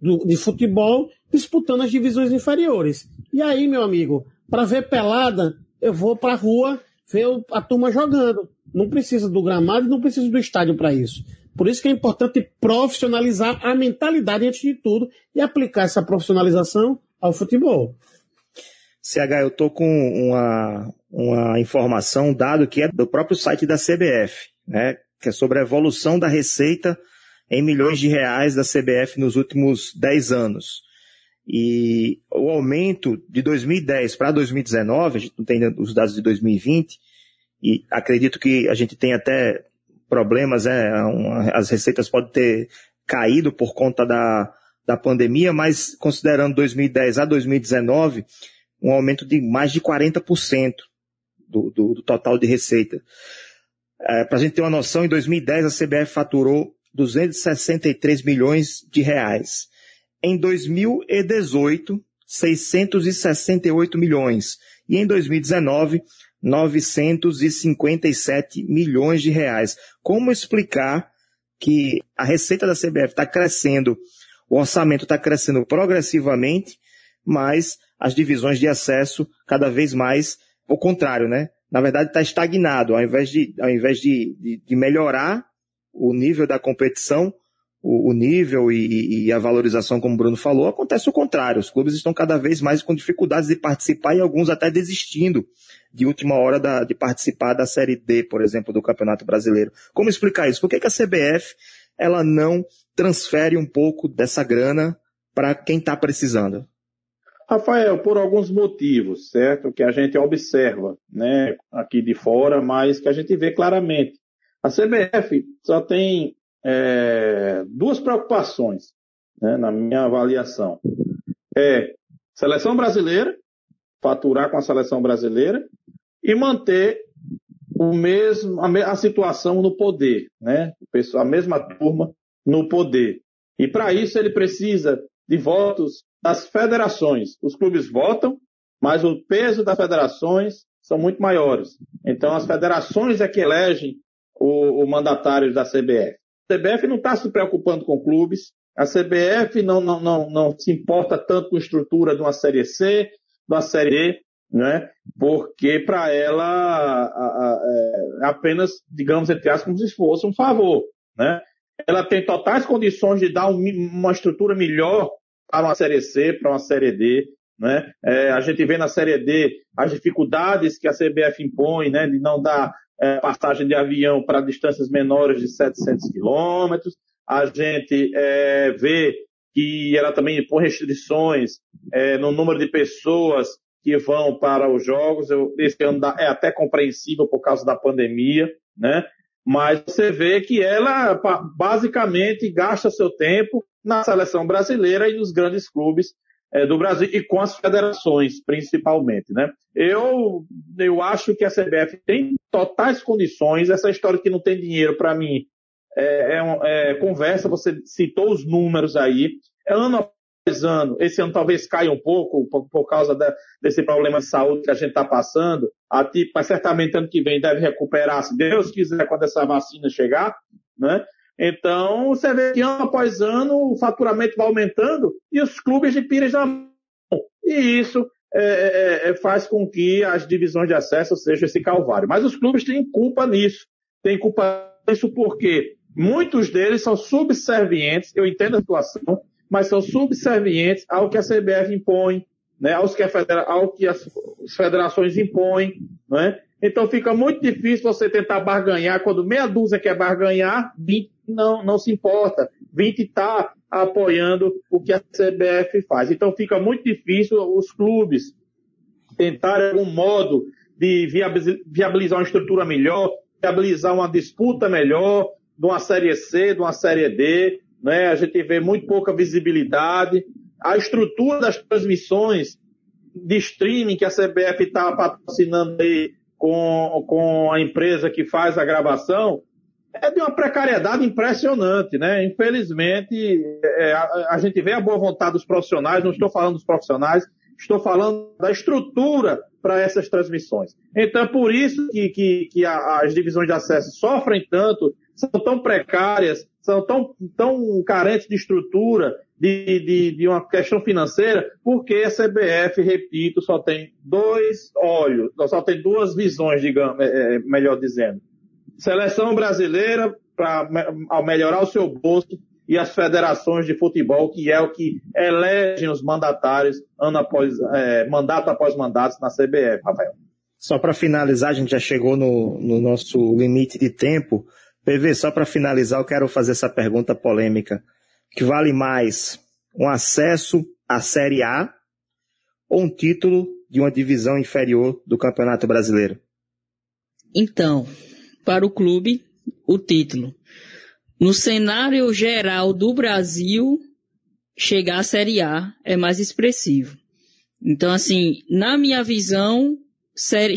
do, 0.00 0.24
de 0.24 0.36
futebol, 0.36 1.10
disputando 1.32 1.82
as 1.82 1.90
divisões 1.90 2.32
inferiores. 2.32 3.08
E 3.32 3.40
aí, 3.40 3.68
meu 3.68 3.82
amigo, 3.82 4.26
para 4.48 4.64
ver 4.64 4.88
pelada, 4.88 5.56
eu 5.80 5.92
vou 5.92 6.16
para 6.16 6.32
a 6.32 6.36
rua 6.36 6.80
ver 7.10 7.26
a 7.52 7.60
turma 7.60 7.90
jogando. 7.90 8.48
Não 8.72 8.88
precisa 8.88 9.28
do 9.28 9.42
gramado, 9.42 9.88
não 9.88 10.00
precisa 10.00 10.28
do 10.28 10.38
estádio 10.38 10.76
para 10.76 10.92
isso. 10.92 11.24
Por 11.56 11.68
isso 11.68 11.82
que 11.82 11.88
é 11.88 11.90
importante 11.90 12.48
profissionalizar 12.60 13.64
a 13.64 13.74
mentalidade 13.74 14.46
antes 14.46 14.60
de 14.60 14.74
tudo 14.74 15.08
e 15.34 15.40
aplicar 15.40 15.82
essa 15.82 16.02
profissionalização 16.02 16.98
ao 17.20 17.32
futebol. 17.32 17.94
CH, 19.02 19.40
eu 19.42 19.48
estou 19.48 19.70
com 19.70 19.84
uma, 19.84 20.92
uma 21.10 21.60
informação, 21.60 22.28
um 22.28 22.34
dado 22.34 22.66
que 22.66 22.82
é 22.82 22.88
do 22.88 23.06
próprio 23.06 23.36
site 23.36 23.66
da 23.66 23.76
CBF, 23.76 24.50
né? 24.66 24.96
Que 25.20 25.30
é 25.30 25.32
sobre 25.32 25.58
a 25.58 25.62
evolução 25.62 26.18
da 26.18 26.28
receita 26.28 26.98
em 27.50 27.62
milhões 27.62 27.98
de 27.98 28.08
reais 28.08 28.54
da 28.54 28.62
CBF 28.62 29.18
nos 29.18 29.36
últimos 29.36 29.92
10 29.94 30.32
anos. 30.32 30.82
E 31.46 32.20
o 32.30 32.50
aumento 32.50 33.22
de 33.28 33.42
2010 33.42 34.16
para 34.16 34.30
2019, 34.30 35.16
a 35.16 35.20
gente 35.20 35.34
não 35.36 35.44
tem 35.44 35.66
os 35.78 35.94
dados 35.94 36.14
de 36.14 36.22
2020, 36.22 36.98
e 37.62 37.84
acredito 37.90 38.38
que 38.38 38.68
a 38.68 38.74
gente 38.74 38.96
tem 38.96 39.12
até 39.12 39.64
problemas, 40.08 40.64
né? 40.64 40.90
as 41.52 41.70
receitas 41.70 42.08
podem 42.08 42.30
ter 42.30 42.68
caído 43.06 43.52
por 43.52 43.74
conta 43.74 44.06
da, 44.06 44.52
da 44.86 44.96
pandemia, 44.96 45.52
mas 45.52 45.94
considerando 45.96 46.56
2010 46.56 47.18
a 47.18 47.24
2019, 47.24 48.24
um 48.82 48.92
aumento 48.92 49.26
de 49.26 49.40
mais 49.40 49.72
de 49.72 49.80
40% 49.80 50.74
do, 51.48 51.70
do, 51.70 51.94
do 51.94 52.02
total 52.02 52.38
de 52.38 52.46
receita. 52.46 53.02
É, 54.00 54.24
Para 54.24 54.38
a 54.38 54.40
gente 54.40 54.54
ter 54.54 54.62
uma 54.62 54.70
noção, 54.70 55.04
em 55.04 55.08
2010 55.08 55.66
a 55.66 55.86
CBF 55.86 56.12
faturou 56.12 56.74
263 56.94 58.22
milhões 58.22 58.86
de 58.90 59.02
reais. 59.02 59.68
Em 60.22 60.38
2018, 60.38 62.02
668 62.26 63.98
milhões. 63.98 64.56
E 64.88 64.96
em 64.96 65.06
2019, 65.06 66.00
957 66.42 68.64
milhões 68.64 69.22
de 69.22 69.30
reais. 69.30 69.76
Como 70.02 70.32
explicar 70.32 71.10
que 71.58 72.02
a 72.16 72.24
receita 72.24 72.66
da 72.66 72.74
CBF 72.74 73.10
está 73.10 73.26
crescendo, 73.26 73.98
o 74.48 74.58
orçamento 74.58 75.04
está 75.04 75.18
crescendo 75.18 75.66
progressivamente, 75.66 76.78
mas 77.24 77.78
as 77.98 78.14
divisões 78.14 78.58
de 78.58 78.66
acesso 78.66 79.28
cada 79.46 79.70
vez 79.70 79.92
mais 79.92 80.38
o 80.66 80.78
contrário, 80.78 81.28
né? 81.28 81.50
Na 81.70 81.80
verdade, 81.80 82.08
está 82.08 82.22
estagnado. 82.22 82.94
Ao 82.94 83.02
invés, 83.02 83.28
de, 83.28 83.54
ao 83.60 83.68
invés 83.68 83.98
de, 83.98 84.34
de, 84.40 84.62
de 84.66 84.76
melhorar 84.76 85.44
o 85.92 86.14
nível 86.14 86.46
da 86.46 86.58
competição, 86.58 87.32
o, 87.82 88.10
o 88.10 88.12
nível 88.12 88.70
e, 88.70 89.26
e, 89.26 89.32
a 89.32 89.38
valorização, 89.38 90.00
como 90.00 90.14
o 90.14 90.16
Bruno 90.16 90.36
falou, 90.36 90.68
acontece 90.68 91.08
o 91.08 91.12
contrário. 91.12 91.60
Os 91.60 91.70
clubes 91.70 91.94
estão 91.94 92.12
cada 92.12 92.36
vez 92.36 92.60
mais 92.60 92.82
com 92.82 92.94
dificuldades 92.94 93.48
de 93.48 93.56
participar 93.56 94.14
e 94.14 94.20
alguns 94.20 94.50
até 94.50 94.70
desistindo 94.70 95.46
de 95.92 96.06
última 96.06 96.34
hora 96.36 96.60
da, 96.60 96.84
de 96.84 96.94
participar 96.94 97.54
da 97.54 97.66
Série 97.66 97.96
D, 97.96 98.22
por 98.24 98.42
exemplo, 98.42 98.72
do 98.72 98.82
Campeonato 98.82 99.24
Brasileiro. 99.24 99.72
Como 99.94 100.10
explicar 100.10 100.48
isso? 100.48 100.60
Por 100.60 100.68
que, 100.68 100.78
que 100.78 100.86
a 100.86 100.90
CBF 100.90 101.54
ela 101.98 102.22
não 102.22 102.64
transfere 102.94 103.56
um 103.56 103.66
pouco 103.66 104.08
dessa 104.08 104.44
grana 104.44 104.96
para 105.34 105.54
quem 105.54 105.78
está 105.78 105.96
precisando? 105.96 106.66
Rafael, 107.48 107.98
por 107.98 108.16
alguns 108.16 108.50
motivos, 108.50 109.30
certo? 109.30 109.72
Que 109.72 109.82
a 109.82 109.90
gente 109.90 110.16
observa, 110.16 110.96
né, 111.12 111.56
aqui 111.72 112.00
de 112.00 112.14
fora, 112.14 112.62
mas 112.62 113.00
que 113.00 113.08
a 113.08 113.12
gente 113.12 113.36
vê 113.36 113.52
claramente. 113.52 114.20
A 114.62 114.68
CBF 114.68 115.44
só 115.64 115.80
tem 115.80 116.36
é, 116.64 117.64
duas 117.68 118.00
preocupações, 118.00 118.92
né, 119.40 119.56
na 119.56 119.70
minha 119.70 120.04
avaliação. 120.04 120.80
É 121.56 121.94
seleção 122.34 122.76
brasileira, 122.76 123.36
faturar 124.02 124.50
com 124.50 124.56
a 124.56 124.62
seleção 124.62 125.00
brasileira 125.02 125.62
e 126.22 126.34
manter 126.34 127.00
o 127.78 127.94
mesmo, 127.94 128.60
a, 128.60 128.68
a 128.90 128.96
situação 128.96 129.62
no 129.62 129.76
poder, 129.76 130.28
né? 130.40 130.72
A 131.14 131.24
mesma 131.24 131.58
turma 131.58 132.12
no 132.44 132.68
poder. 132.68 133.22
E 133.58 133.66
para 133.68 133.92
isso 133.92 134.18
ele 134.18 134.30
precisa 134.30 135.02
de 135.26 135.36
votos 135.38 136.04
das 136.22 136.46
federações. 136.46 137.38
Os 137.42 137.56
clubes 137.56 137.90
votam, 137.90 138.38
mas 138.80 139.04
o 139.04 139.22
peso 139.26 139.64
das 139.64 139.76
federações 139.76 140.66
são 140.82 140.98
muito 140.98 141.22
maiores. 141.22 141.78
Então 142.04 142.34
as 142.34 142.46
federações 142.46 143.20
é 143.20 143.28
que 143.28 143.40
elegem 143.40 143.96
o, 144.34 144.82
o 144.84 144.86
mandatário 144.86 145.52
da 145.54 145.64
CBF. 145.64 146.19
CBF 146.56 146.86
não 146.86 146.96
está 146.96 147.14
se 147.16 147.30
preocupando 147.30 147.84
com 147.84 148.02
clubes, 148.02 148.52
a 148.76 148.84
CBF 148.84 149.62
não, 149.62 149.80
não, 149.80 150.00
não, 150.00 150.30
não 150.30 150.58
se 150.58 150.72
importa 150.72 151.18
tanto 151.18 151.50
com 151.50 151.56
a 151.56 151.60
estrutura 151.60 152.14
de 152.14 152.22
uma 152.22 152.32
Série 152.32 152.64
C, 152.64 153.04
de 153.04 153.54
uma 153.54 153.60
Série 153.60 153.90
D, 153.90 154.20
né? 154.52 154.88
porque 155.18 155.80
para 155.80 156.12
ela 156.12 156.44
a, 156.44 157.04
a, 157.06 157.60
é 158.22 158.26
apenas, 158.26 158.72
digamos, 158.90 159.30
entre 159.30 159.48
aspas, 159.48 159.64
como 159.64 159.78
se 159.78 159.94
fosse 159.94 160.26
um 160.26 160.32
favor. 160.32 160.82
Né? 161.16 161.40
Ela 161.86 162.04
tem 162.04 162.24
totais 162.24 162.66
condições 162.66 163.20
de 163.20 163.32
dar 163.32 163.48
um, 163.48 163.58
uma 163.58 164.12
estrutura 164.12 164.54
melhor 164.54 165.10
para 165.48 165.66
uma 165.66 165.74
Série 165.74 166.00
C, 166.00 166.32
para 166.32 166.50
uma 166.50 166.58
Série 166.58 166.92
D. 166.92 167.26
Né? 167.58 167.92
É, 168.04 168.30
a 168.30 168.40
gente 168.40 168.64
vê 168.64 168.78
na 168.78 168.88
Série 168.88 169.18
D 169.18 169.58
as 169.76 169.92
dificuldades 169.92 170.78
que 170.78 170.88
a 170.88 170.92
CBF 170.92 171.42
impõe 171.42 171.90
né, 171.90 172.06
de 172.06 172.18
não 172.18 172.40
dar 172.40 172.72
é, 173.00 173.18
passagem 173.20 173.66
de 173.66 173.74
avião 173.74 174.22
para 174.22 174.40
distâncias 174.40 174.90
menores 174.90 175.40
de 175.40 175.48
700 175.48 176.10
quilômetros. 176.10 176.96
A 177.28 177.46
gente 177.46 178.10
é, 178.14 178.72
vê 178.72 179.14
que 179.52 179.96
ela 179.96 180.12
também 180.12 180.38
impõe 180.38 180.64
restrições 180.64 181.58
é, 181.92 182.18
no 182.18 182.30
número 182.30 182.58
de 182.58 182.68
pessoas 182.68 183.48
que 183.82 183.96
vão 183.96 184.38
para 184.38 184.70
os 184.70 184.84
jogos. 184.84 185.30
Eu, 185.30 185.54
esse 185.58 185.82
ano 185.82 186.00
é 186.18 186.26
até 186.26 186.52
compreensível 186.52 187.26
por 187.26 187.40
causa 187.40 187.64
da 187.64 187.76
pandemia, 187.76 188.50
né? 188.76 189.04
Mas 189.44 189.82
você 189.86 190.12
vê 190.12 190.40
que 190.40 190.62
ela 190.62 191.18
basicamente 191.56 192.50
gasta 192.52 192.90
seu 192.90 193.10
tempo 193.10 193.64
na 193.82 194.04
seleção 194.04 194.46
brasileira 194.46 195.08
e 195.08 195.16
nos 195.16 195.32
grandes 195.32 195.68
clubes 195.68 196.14
é, 196.52 196.66
do 196.66 196.76
Brasil 196.78 197.08
e 197.12 197.22
com 197.22 197.40
as 197.40 197.56
federações, 197.56 198.42
principalmente, 198.44 199.32
né? 199.32 199.50
Eu, 199.74 200.44
eu 200.78 201.00
acho 201.00 201.34
que 201.34 201.44
a 201.44 201.50
CBF 201.50 202.00
tem 202.04 202.34
totais 202.50 203.02
condições, 203.02 203.70
essa 203.70 203.90
história 203.90 204.20
que 204.20 204.30
não 204.30 204.40
tem 204.40 204.60
dinheiro 204.60 204.96
para 204.96 205.14
mim 205.14 205.46
é, 205.96 206.38
é, 206.38 206.90
é, 206.90 206.94
conversa, 206.94 207.48
você 207.48 207.80
citou 207.84 208.32
os 208.32 208.44
números 208.44 208.96
aí, 208.96 209.32
é 209.66 209.74
ano 209.74 209.98
após 209.98 210.64
ano, 210.64 210.96
esse 211.00 211.20
ano 211.20 211.32
talvez 211.32 211.66
caia 211.66 211.90
um 211.90 212.00
pouco 212.00 212.48
por, 212.48 212.68
por 212.68 212.86
causa 212.86 213.14
da, 213.14 213.34
desse 213.62 213.82
problema 213.82 214.18
de 214.18 214.26
saúde 214.26 214.62
que 214.62 214.70
a 214.70 214.74
gente 214.74 214.88
está 214.88 215.04
passando, 215.04 215.70
a, 215.90 216.08
mas 216.34 216.46
certamente 216.46 216.96
ano 216.96 217.08
que 217.08 217.22
vem 217.22 217.40
deve 217.40 217.60
recuperar, 217.60 218.22
se 218.22 218.36
Deus 218.36 218.70
quiser, 218.70 219.06
quando 219.06 219.24
essa 219.24 219.44
vacina 219.44 219.88
chegar, 219.88 220.36
né? 220.78 221.04
Então, 221.42 222.08
você 222.08 222.34
vê 222.34 222.52
que 222.52 222.60
ano 222.60 222.84
após 222.84 223.22
ano 223.22 223.72
o 223.72 223.76
faturamento 223.78 224.36
vai 224.36 224.46
aumentando 224.46 225.14
e 225.32 225.40
os 225.40 225.58
clubes 225.58 225.94
de 225.94 226.02
Pires 226.02 226.34
na 226.34 226.44
mão. 226.44 226.68
E 227.42 227.80
isso 227.80 228.06
é, 228.34 228.44
é, 228.44 229.08
é, 229.08 229.16
faz 229.16 229.46
com 229.46 229.66
que 229.66 230.04
as 230.04 230.28
divisões 230.28 230.68
de 230.68 230.74
acesso 230.74 231.16
sejam 231.16 231.46
esse 231.46 231.62
calvário. 231.62 232.06
Mas 232.06 232.26
os 232.26 232.36
clubes 232.36 232.62
têm 232.62 232.84
culpa 232.84 233.26
nisso. 233.26 233.66
Têm 234.02 234.18
culpa 234.18 234.70
nisso 234.86 235.10
porque 235.14 235.76
muitos 235.96 236.50
deles 236.50 236.82
são 236.82 236.94
subservientes, 236.94 238.12
eu 238.14 238.26
entendo 238.26 238.56
a 238.56 238.60
situação, 238.60 239.22
mas 239.48 239.66
são 239.66 239.80
subservientes 239.80 240.84
ao 240.90 241.08
que 241.08 241.16
a 241.16 241.22
CBF 241.22 241.74
impõe, 241.74 242.26
né, 242.60 242.74
aos 242.74 242.94
que 242.94 243.02
a 243.02 243.08
federa 243.08 243.42
ao 243.42 243.72
que 243.72 243.86
as 243.86 244.06
federações 244.54 245.16
impõem, 245.16 245.88
né? 246.08 246.38
Então 246.62 246.88
fica 246.88 247.14
muito 247.14 247.40
difícil 247.40 247.90
você 247.90 248.08
tentar 248.08 248.40
barganhar 248.40 249.02
quando 249.02 249.24
meia 249.24 249.46
dúzia 249.46 249.78
quer 249.78 249.96
barganhar, 249.96 250.74
20 250.78 251.10
não, 251.28 251.64
não 251.64 251.78
se 251.78 251.92
importa. 251.92 252.50
20 252.72 253.00
está 253.00 253.52
apoiando 253.70 254.52
o 254.70 254.80
que 254.80 254.92
a 254.92 255.00
CBF 255.00 255.82
faz. 255.82 256.10
Então 256.10 256.34
fica 256.34 256.58
muito 256.58 256.84
difícil 256.84 257.38
os 257.56 257.70
clubes 257.72 258.34
tentarem 259.16 259.70
algum 259.70 259.90
modo 259.90 260.44
de 260.76 261.06
viabilizar 261.66 262.18
uma 262.18 262.24
estrutura 262.24 262.64
melhor, 262.64 263.10
viabilizar 263.40 263.94
uma 263.94 264.08
disputa 264.08 264.68
melhor, 264.68 265.28
de 265.58 265.66
uma 265.66 265.78
Série 265.78 266.14
C, 266.16 266.54
de 266.54 266.60
uma 266.60 266.72
Série 266.72 267.08
D, 267.10 267.60
né? 267.82 268.08
A 268.08 268.14
gente 268.14 268.42
vê 268.42 268.60
muito 268.60 268.86
pouca 268.86 269.14
visibilidade. 269.14 270.24
A 270.62 270.76
estrutura 270.76 271.38
das 271.38 271.62
transmissões 271.62 272.58
de 273.14 273.36
streaming 273.36 273.96
que 273.96 274.04
a 274.04 274.10
CBF 274.10 274.62
está 274.62 274.94
patrocinando 274.96 275.82
aí 275.82 276.12
com, 276.40 277.04
com 277.06 277.52
a 277.52 277.60
empresa 277.60 278.08
que 278.08 278.24
faz 278.24 278.56
a 278.56 278.64
gravação, 278.64 279.42
é 279.92 280.10
de 280.10 280.20
uma 280.20 280.34
precariedade 280.34 281.04
impressionante, 281.04 281.98
né? 281.98 282.24
Infelizmente, 282.24 283.44
é, 283.62 283.92
a, 283.92 284.28
a, 284.30 284.38
gente 284.38 284.60
vê 284.62 284.72
a 284.72 284.80
boa 284.80 284.98
vontade 284.98 285.34
dos 285.34 285.44
profissionais, 285.44 286.02
não 286.02 286.12
estou 286.12 286.30
falando 286.30 286.54
dos 286.54 286.64
profissionais, 286.64 287.26
estou 287.58 287.78
falando 287.78 288.32
da 288.40 288.50
estrutura 288.50 289.38
para 289.60 289.80
essas 289.80 290.08
transmissões. 290.08 290.74
Então, 290.96 291.24
é 291.24 291.26
por 291.26 291.54
isso 291.54 291.86
que, 291.90 292.08
que, 292.08 292.48
que 292.50 292.64
a, 292.64 293.00
as 293.02 293.12
divisões 293.12 293.46
de 293.46 293.52
acesso 293.52 293.90
sofrem 293.90 294.46
tanto, 294.50 294.94
são 295.14 295.28
tão 295.44 295.58
precárias, 295.62 296.48
são 296.62 296.86
tão, 296.86 297.14
tão 297.36 297.82
carentes 297.84 298.26
de 298.26 298.36
estrutura, 298.36 299.14
de, 299.40 299.80
de, 299.80 300.16
de 300.16 300.28
uma 300.28 300.46
questão 300.46 300.82
financeira, 300.82 301.50
porque 301.64 302.04
a 302.04 302.10
CBF, 302.10 302.82
repito, 302.82 303.40
só 303.40 303.58
tem 303.58 303.94
dois 304.04 304.70
olhos, 304.76 305.30
só 305.48 305.62
tem 305.62 305.80
duas 305.80 306.14
visões, 306.14 306.60
digamos, 306.60 307.00
é, 307.00 307.36
é 307.36 307.38
melhor 307.38 307.80
dizendo 307.80 308.20
Seleção 308.76 309.34
brasileira 309.34 310.14
para 310.34 310.68
melhorar 311.22 311.62
o 311.62 311.66
seu 311.66 311.86
bolso 311.86 312.38
e 312.66 312.78
as 312.78 312.94
federações 312.94 313.66
de 313.66 313.76
futebol, 313.76 314.30
que 314.30 314.50
é 314.50 314.58
o 314.58 314.72
que 314.72 315.02
elegem 315.14 315.90
os 315.90 316.02
mandatários 316.02 316.78
ano 316.98 317.18
após, 317.18 317.52
é, 317.74 318.08
mandato 318.08 318.48
após 318.48 318.74
mandato 318.74 319.16
na 319.20 319.28
CBF, 319.28 319.82
Rafael. 319.84 320.12
Só 320.58 320.78
para 320.78 320.94
finalizar, 320.94 321.50
a 321.50 321.52
gente 321.52 321.70
já 321.70 321.78
chegou 321.78 322.16
no, 322.16 322.58
no 322.58 322.80
nosso 322.80 323.18
limite 323.36 323.78
de 323.78 323.90
tempo. 323.90 324.46
PV, 324.84 325.14
só 325.14 325.30
para 325.30 325.44
finalizar, 325.44 326.00
eu 326.00 326.06
quero 326.06 326.26
fazer 326.26 326.52
essa 326.52 326.68
pergunta 326.68 327.14
polêmica. 327.14 327.82
Que 328.32 328.44
vale 328.44 328.72
mais 328.72 329.40
um 329.74 329.88
acesso 329.88 330.64
à 330.88 331.00
Série 331.00 331.42
A 331.42 331.72
ou 332.68 332.82
um 332.82 332.88
título 332.88 333.48
de 333.68 333.80
uma 333.80 333.90
divisão 333.90 334.38
inferior 334.38 335.02
do 335.06 335.18
Campeonato 335.18 335.66
Brasileiro? 335.66 336.20
Então, 337.34 337.86
para 338.44 338.64
o 338.64 338.70
clube 338.70 339.24
o 339.66 339.78
título. 339.78 340.34
No 341.18 341.34
cenário 341.34 342.12
geral 342.12 342.72
do 342.72 342.94
Brasil, 342.94 343.78
chegar 344.56 345.00
à 345.00 345.02
Série 345.02 345.40
A 345.40 345.72
é 345.84 345.96
mais 345.96 346.18
expressivo. 346.18 346.96
Então, 347.62 347.92
assim, 347.92 348.42
na 348.48 348.78
minha 348.78 349.02
visão, 349.04 349.76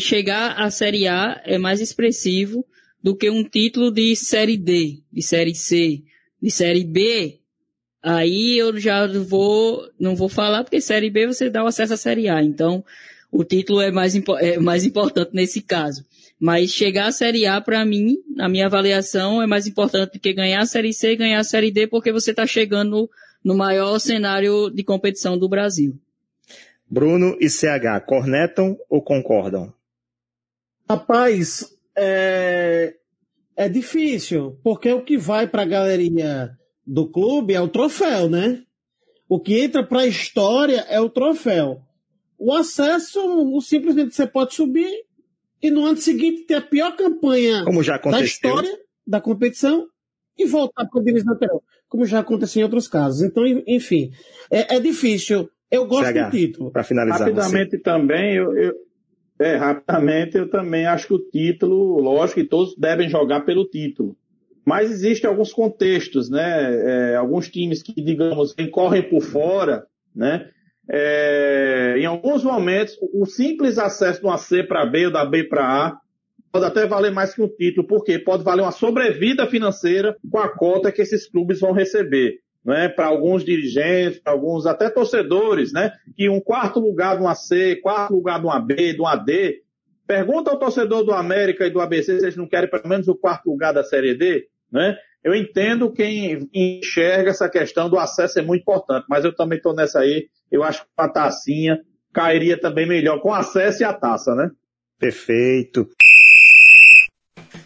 chegar 0.00 0.58
à 0.58 0.70
Série 0.70 1.06
A 1.06 1.40
é 1.44 1.58
mais 1.58 1.80
expressivo 1.80 2.64
do 3.02 3.14
que 3.14 3.28
um 3.28 3.44
título 3.44 3.90
de 3.90 4.16
Série 4.16 4.56
D, 4.56 5.02
de 5.12 5.22
Série 5.22 5.54
C, 5.54 6.02
de 6.40 6.50
Série 6.50 6.84
B. 6.84 7.40
Aí 8.04 8.58
eu 8.58 8.78
já 8.78 9.06
vou, 9.06 9.88
não 9.98 10.14
vou 10.14 10.28
falar, 10.28 10.62
porque 10.62 10.78
Série 10.78 11.08
B 11.08 11.26
você 11.26 11.48
dá 11.48 11.64
o 11.64 11.66
acesso 11.66 11.94
à 11.94 11.96
Série 11.96 12.28
A. 12.28 12.42
Então, 12.42 12.84
o 13.32 13.42
título 13.42 13.80
é 13.80 13.90
mais, 13.90 14.14
é 14.40 14.58
mais 14.58 14.84
importante 14.84 15.30
nesse 15.32 15.62
caso. 15.62 16.04
Mas 16.38 16.70
chegar 16.70 17.06
à 17.06 17.12
Série 17.12 17.46
A, 17.46 17.62
para 17.62 17.82
mim, 17.82 18.18
na 18.36 18.46
minha 18.46 18.66
avaliação, 18.66 19.40
é 19.40 19.46
mais 19.46 19.66
importante 19.66 20.12
do 20.12 20.20
que 20.20 20.34
ganhar 20.34 20.60
a 20.60 20.66
Série 20.66 20.92
C 20.92 21.12
e 21.12 21.16
ganhar 21.16 21.38
a 21.38 21.44
Série 21.44 21.70
D, 21.70 21.86
porque 21.86 22.12
você 22.12 22.32
está 22.32 22.46
chegando 22.46 23.08
no, 23.42 23.54
maior 23.54 23.98
cenário 23.98 24.68
de 24.68 24.84
competição 24.84 25.38
do 25.38 25.48
Brasil. 25.48 25.98
Bruno 26.86 27.38
e 27.40 27.48
CH, 27.48 28.04
cornetam 28.06 28.76
ou 28.90 29.00
concordam? 29.00 29.72
Rapaz, 30.86 31.74
é, 31.96 32.96
é 33.56 33.66
difícil, 33.66 34.58
porque 34.62 34.92
o 34.92 35.00
que 35.00 35.16
vai 35.16 35.46
para 35.46 35.62
a 35.62 35.66
galeria 35.66 36.54
do 36.86 37.08
clube 37.08 37.54
é 37.54 37.60
o 37.60 37.68
troféu, 37.68 38.28
né? 38.28 38.62
O 39.28 39.40
que 39.40 39.58
entra 39.60 39.82
para 39.82 40.00
a 40.00 40.06
história 40.06 40.84
é 40.88 41.00
o 41.00 41.08
troféu. 41.08 41.80
O 42.38 42.52
acesso, 42.52 43.20
simplesmente 43.62 44.14
você 44.14 44.26
pode 44.26 44.54
subir 44.54 44.90
e 45.62 45.70
no 45.70 45.84
ano 45.86 45.96
seguinte 45.96 46.42
ter 46.42 46.54
a 46.54 46.60
pior 46.60 46.94
campanha 46.94 47.64
como 47.64 47.82
já 47.82 47.96
da 47.96 48.20
história 48.20 48.78
da 49.06 49.20
competição 49.20 49.86
e 50.36 50.44
voltar 50.44 50.86
para 50.86 51.00
o 51.00 51.04
divisão 51.04 51.34
anterior, 51.34 51.62
como 51.88 52.04
já 52.04 52.20
aconteceu 52.20 52.60
em 52.60 52.64
outros 52.64 52.88
casos. 52.88 53.22
Então, 53.22 53.44
enfim, 53.66 54.10
é, 54.50 54.76
é 54.76 54.80
difícil. 54.80 55.48
Eu 55.70 55.86
gosto 55.86 56.12
CH, 56.12 56.24
do 56.24 56.30
título. 56.30 56.70
Para 56.70 56.84
finalizar. 56.84 57.20
Rapidamente 57.20 57.70
você. 57.70 57.78
também, 57.78 58.34
eu, 58.34 58.56
eu, 58.56 58.74
é, 59.38 59.56
rapidamente, 59.56 60.36
eu 60.36 60.50
também 60.50 60.86
acho 60.86 61.08
que 61.08 61.14
o 61.14 61.18
título, 61.18 62.00
lógico 62.00 62.40
que 62.40 62.46
todos 62.46 62.76
devem 62.76 63.08
jogar 63.08 63.40
pelo 63.40 63.64
título. 63.64 64.16
Mas 64.64 64.90
existem 64.90 65.28
alguns 65.28 65.52
contextos, 65.52 66.30
né? 66.30 67.12
É, 67.12 67.16
alguns 67.16 67.48
times 67.48 67.82
que, 67.82 68.00
digamos, 68.00 68.54
correm 68.72 69.02
por 69.02 69.20
fora, 69.20 69.86
né? 70.14 70.48
É, 70.88 71.96
em 71.98 72.04
alguns 72.04 72.44
momentos, 72.44 72.98
o 73.12 73.24
simples 73.26 73.78
acesso 73.78 74.20
de 74.20 74.26
uma 74.26 74.38
C 74.38 74.62
para 74.62 74.84
B 74.84 75.06
ou 75.06 75.12
da 75.12 75.24
B 75.24 75.44
para 75.44 75.64
A 75.64 75.98
pode 76.52 76.66
até 76.66 76.86
valer 76.86 77.10
mais 77.10 77.34
que 77.34 77.42
um 77.42 77.48
título, 77.48 77.86
porque 77.86 78.18
pode 78.18 78.44
valer 78.44 78.62
uma 78.62 78.70
sobrevida 78.70 79.46
financeira 79.46 80.16
com 80.30 80.38
a 80.38 80.48
cota 80.48 80.92
que 80.92 81.02
esses 81.02 81.28
clubes 81.28 81.60
vão 81.60 81.72
receber. 81.72 82.40
Né, 82.64 82.88
para 82.88 83.08
alguns 83.08 83.44
dirigentes, 83.44 84.20
para 84.20 84.32
alguns 84.32 84.64
até 84.64 84.88
torcedores, 84.88 85.70
né, 85.70 85.92
que 86.16 86.30
um 86.30 86.40
quarto 86.40 86.80
lugar 86.80 87.14
de 87.14 87.22
uma 87.22 87.34
C, 87.34 87.76
quarto 87.76 88.14
lugar 88.14 88.40
de 88.40 88.46
uma 88.46 88.58
B, 88.58 88.94
de 88.94 89.00
uma 89.00 89.16
D, 89.16 89.60
pergunta 90.06 90.50
ao 90.50 90.58
torcedor 90.58 91.04
do 91.04 91.12
América 91.12 91.66
e 91.66 91.70
do 91.70 91.78
ABC 91.78 92.18
se 92.18 92.24
eles 92.24 92.36
não 92.36 92.48
querem 92.48 92.70
pelo 92.70 92.88
menos 92.88 93.06
o 93.06 93.14
quarto 93.14 93.50
lugar 93.50 93.74
da 93.74 93.84
Série 93.84 94.14
D, 94.14 94.48
né? 94.74 94.96
Eu 95.22 95.34
entendo 95.34 95.90
quem 95.90 96.50
enxerga 96.52 97.30
essa 97.30 97.48
questão 97.48 97.88
do 97.88 97.98
acesso 97.98 98.38
é 98.38 98.42
muito 98.42 98.60
importante, 98.60 99.06
mas 99.08 99.24
eu 99.24 99.34
também 99.34 99.56
estou 99.56 99.74
nessa 99.74 100.00
aí. 100.00 100.28
Eu 100.52 100.62
acho 100.62 100.82
que 100.82 100.88
a 100.98 101.08
tacinha 101.08 101.80
cairia 102.12 102.60
também 102.60 102.86
melhor 102.86 103.20
com 103.20 103.32
acesso 103.32 103.82
e 103.82 103.84
a 103.84 103.92
taça, 103.92 104.34
né? 104.34 104.50
Perfeito. 104.98 105.88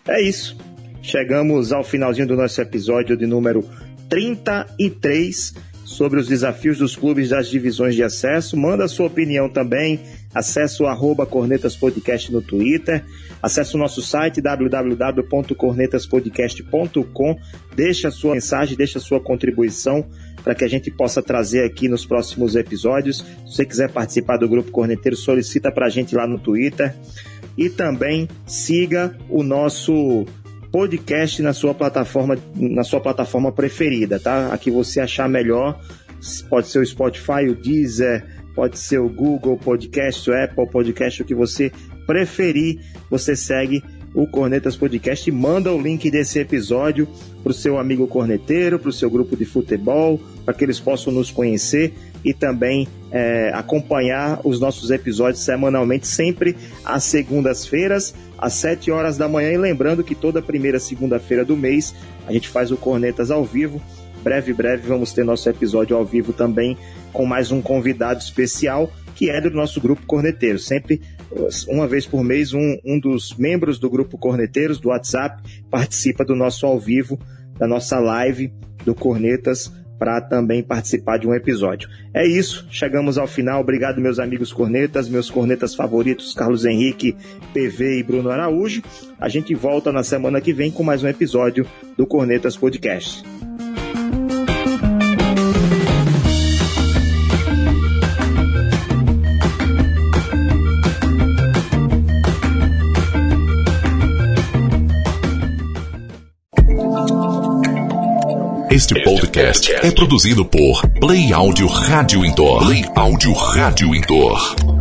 É 0.07 0.23
isso. 0.23 0.57
Chegamos 1.03 1.73
ao 1.73 1.83
finalzinho 1.83 2.29
do 2.29 2.37
nosso 2.37 2.61
episódio 2.61 3.17
de 3.17 3.27
número 3.27 3.65
33 4.09 5.55
sobre 5.85 6.21
os 6.21 6.29
desafios 6.29 6.79
dos 6.79 6.95
clubes 6.95 7.31
das 7.31 7.49
divisões 7.49 7.95
de 7.95 8.03
acesso. 8.03 8.57
Manda 8.57 8.87
sua 8.87 9.07
opinião 9.07 9.49
também. 9.49 10.01
Acesse 10.35 10.83
o 10.83 10.87
arroba 10.87 11.25
Cornetas 11.25 11.75
Podcast 11.75 12.31
no 12.33 12.43
Twitter. 12.43 13.03
Acesse 13.43 13.75
o 13.75 13.79
nosso 13.79 14.03
site 14.03 14.41
www.cornetaspodcast.com. 14.41 17.39
Deixa 17.75 18.09
a 18.09 18.11
sua 18.11 18.35
mensagem, 18.35 18.77
deixa 18.77 18.99
a 18.99 19.03
sua 19.03 19.21
contribuição 19.21 20.05
para 20.43 20.55
que 20.55 20.65
a 20.65 20.69
gente 20.69 20.91
possa 20.91 21.23
trazer 21.23 21.65
aqui 21.65 21.89
nos 21.89 22.05
próximos 22.05 22.57
episódios. 22.57 23.25
Se 23.47 23.57
você 23.57 23.65
quiser 23.65 23.91
participar 23.91 24.37
do 24.37 24.49
Grupo 24.49 24.71
Corneteiro, 24.71 25.17
solicita 25.17 25.73
para 25.73 25.87
a 25.87 25.91
gente 25.91 26.15
lá 26.15 26.27
no 26.27 26.39
Twitter. 26.39 26.95
E 27.57 27.69
também 27.69 28.29
siga 28.47 29.17
o 29.29 29.43
nosso 29.43 30.25
podcast 30.71 31.43
na 31.43 31.53
sua 31.53 31.75
plataforma, 31.75 32.39
na 32.55 32.85
sua 32.85 33.01
plataforma 33.01 33.51
preferida, 33.51 34.21
tá? 34.21 34.53
A 34.53 34.59
que 34.59 34.71
você 34.71 35.01
achar 35.01 35.29
melhor. 35.29 35.81
Pode 36.49 36.69
ser 36.69 36.81
o 36.81 36.87
Spotify, 36.87 37.49
o 37.49 37.55
Deezer, 37.55 38.25
pode 38.59 38.77
ser 38.77 38.99
o 38.99 39.09
Google 39.09 39.57
Podcast, 39.57 40.29
o 40.29 40.35
Apple 40.35 40.67
Podcast, 40.67 41.23
o 41.23 41.25
que 41.25 41.33
você 41.33 41.71
preferir, 42.05 42.81
você 43.09 43.37
segue 43.37 43.85
o 44.13 44.27
Cornetas 44.27 44.75
Podcast 44.75 45.31
e 45.31 45.33
manda 45.33 45.73
o 45.73 45.81
link 45.81 46.11
desse 46.11 46.41
episódio 46.41 47.07
para 47.41 47.53
o 47.53 47.55
seu 47.55 47.79
amigo 47.79 48.09
corneteiro, 48.09 48.77
para 48.77 48.89
o 48.89 48.93
seu 48.93 49.09
grupo 49.09 49.37
de 49.37 49.45
futebol, 49.45 50.21
para 50.45 50.53
que 50.53 50.65
eles 50.65 50.81
possam 50.81 51.13
nos 51.13 51.31
conhecer 51.31 51.95
e 52.25 52.35
também 52.35 52.89
é, 53.13 53.53
acompanhar 53.55 54.41
os 54.43 54.59
nossos 54.59 54.91
episódios 54.91 55.45
semanalmente, 55.45 56.09
sempre 56.09 56.57
às 56.85 57.05
segundas-feiras, 57.05 58.13
às 58.37 58.55
7 58.55 58.91
horas 58.91 59.17
da 59.17 59.29
manhã. 59.29 59.53
E 59.53 59.57
lembrando 59.57 60.03
que 60.03 60.17
toda 60.17 60.43
primeira 60.43 60.81
segunda-feira 60.81 61.45
do 61.45 61.57
mês 61.57 61.95
a 62.27 62.33
gente 62.33 62.49
faz 62.49 62.73
o 62.73 62.77
Cornetas 62.77 63.31
ao 63.31 63.45
vivo. 63.45 63.81
Breve, 64.23 64.53
breve, 64.53 64.89
vamos 64.89 65.13
ter 65.13 65.25
nosso 65.25 65.49
episódio 65.49 65.97
ao 65.97 66.05
vivo 66.05 66.33
também 66.33 66.77
com 67.13 67.25
mais 67.25 67.51
um 67.51 67.63
convidado 67.63 68.21
especial 68.21 68.91
que 69.15 69.31
é 69.31 69.41
do 69.41 69.51
nosso 69.51 69.81
grupo 69.81 70.07
Corneteiro. 70.07 70.61
Sempre 70.61 71.01
uma 71.69 71.89
vez 71.89 72.07
por 72.07 72.23
mês, 72.23 72.53
um, 72.53 72.79
um 72.85 73.01
dos 73.01 73.37
membros 73.37 73.79
do 73.79 73.91
grupo 73.91 74.17
Corneteiros 74.17 74.79
do 74.79 74.91
WhatsApp 74.91 75.43
participa 75.69 76.25
do 76.25 76.37
nosso 76.37 76.65
ao 76.65 76.79
vivo, 76.79 77.19
da 77.59 77.67
nossa 77.67 77.99
live 77.99 78.53
do 78.85 78.95
Cornetas 78.95 79.73
para 79.99 80.21
também 80.21 80.63
participar 80.63 81.19
de 81.19 81.27
um 81.27 81.35
episódio. 81.35 81.89
É 82.15 82.25
isso, 82.25 82.67
chegamos 82.71 83.19
ao 83.19 83.27
final. 83.27 83.61
Obrigado, 83.61 84.01
meus 84.01 84.21
amigos 84.21 84.53
cornetas, 84.53 85.09
meus 85.09 85.29
cornetas 85.29 85.75
favoritos, 85.75 86.33
Carlos 86.33 86.65
Henrique, 86.65 87.17
PV 87.53 87.99
e 87.99 88.03
Bruno 88.05 88.31
Araújo. 88.31 88.83
A 89.19 89.29
gente 89.29 89.53
volta 89.55 89.91
na 89.91 90.05
semana 90.05 90.41
que 90.41 90.53
vem 90.53 90.71
com 90.71 90.85
mais 90.85 91.03
um 91.03 91.09
episódio 91.09 91.67
do 91.97 92.07
Cornetas 92.07 92.57
Podcast. 92.57 93.25
Este 108.71 109.03
podcast 109.03 109.73
é 109.73 109.91
produzido 109.91 110.45
por 110.45 110.87
Play 111.01 111.33
Áudio 111.33 111.67
Rádio 111.67 112.23
Indoor. 112.23 112.67
Play 112.67 112.85
Áudio 112.95 113.33
Rádio 113.33 113.95
Indoor. 113.95 114.78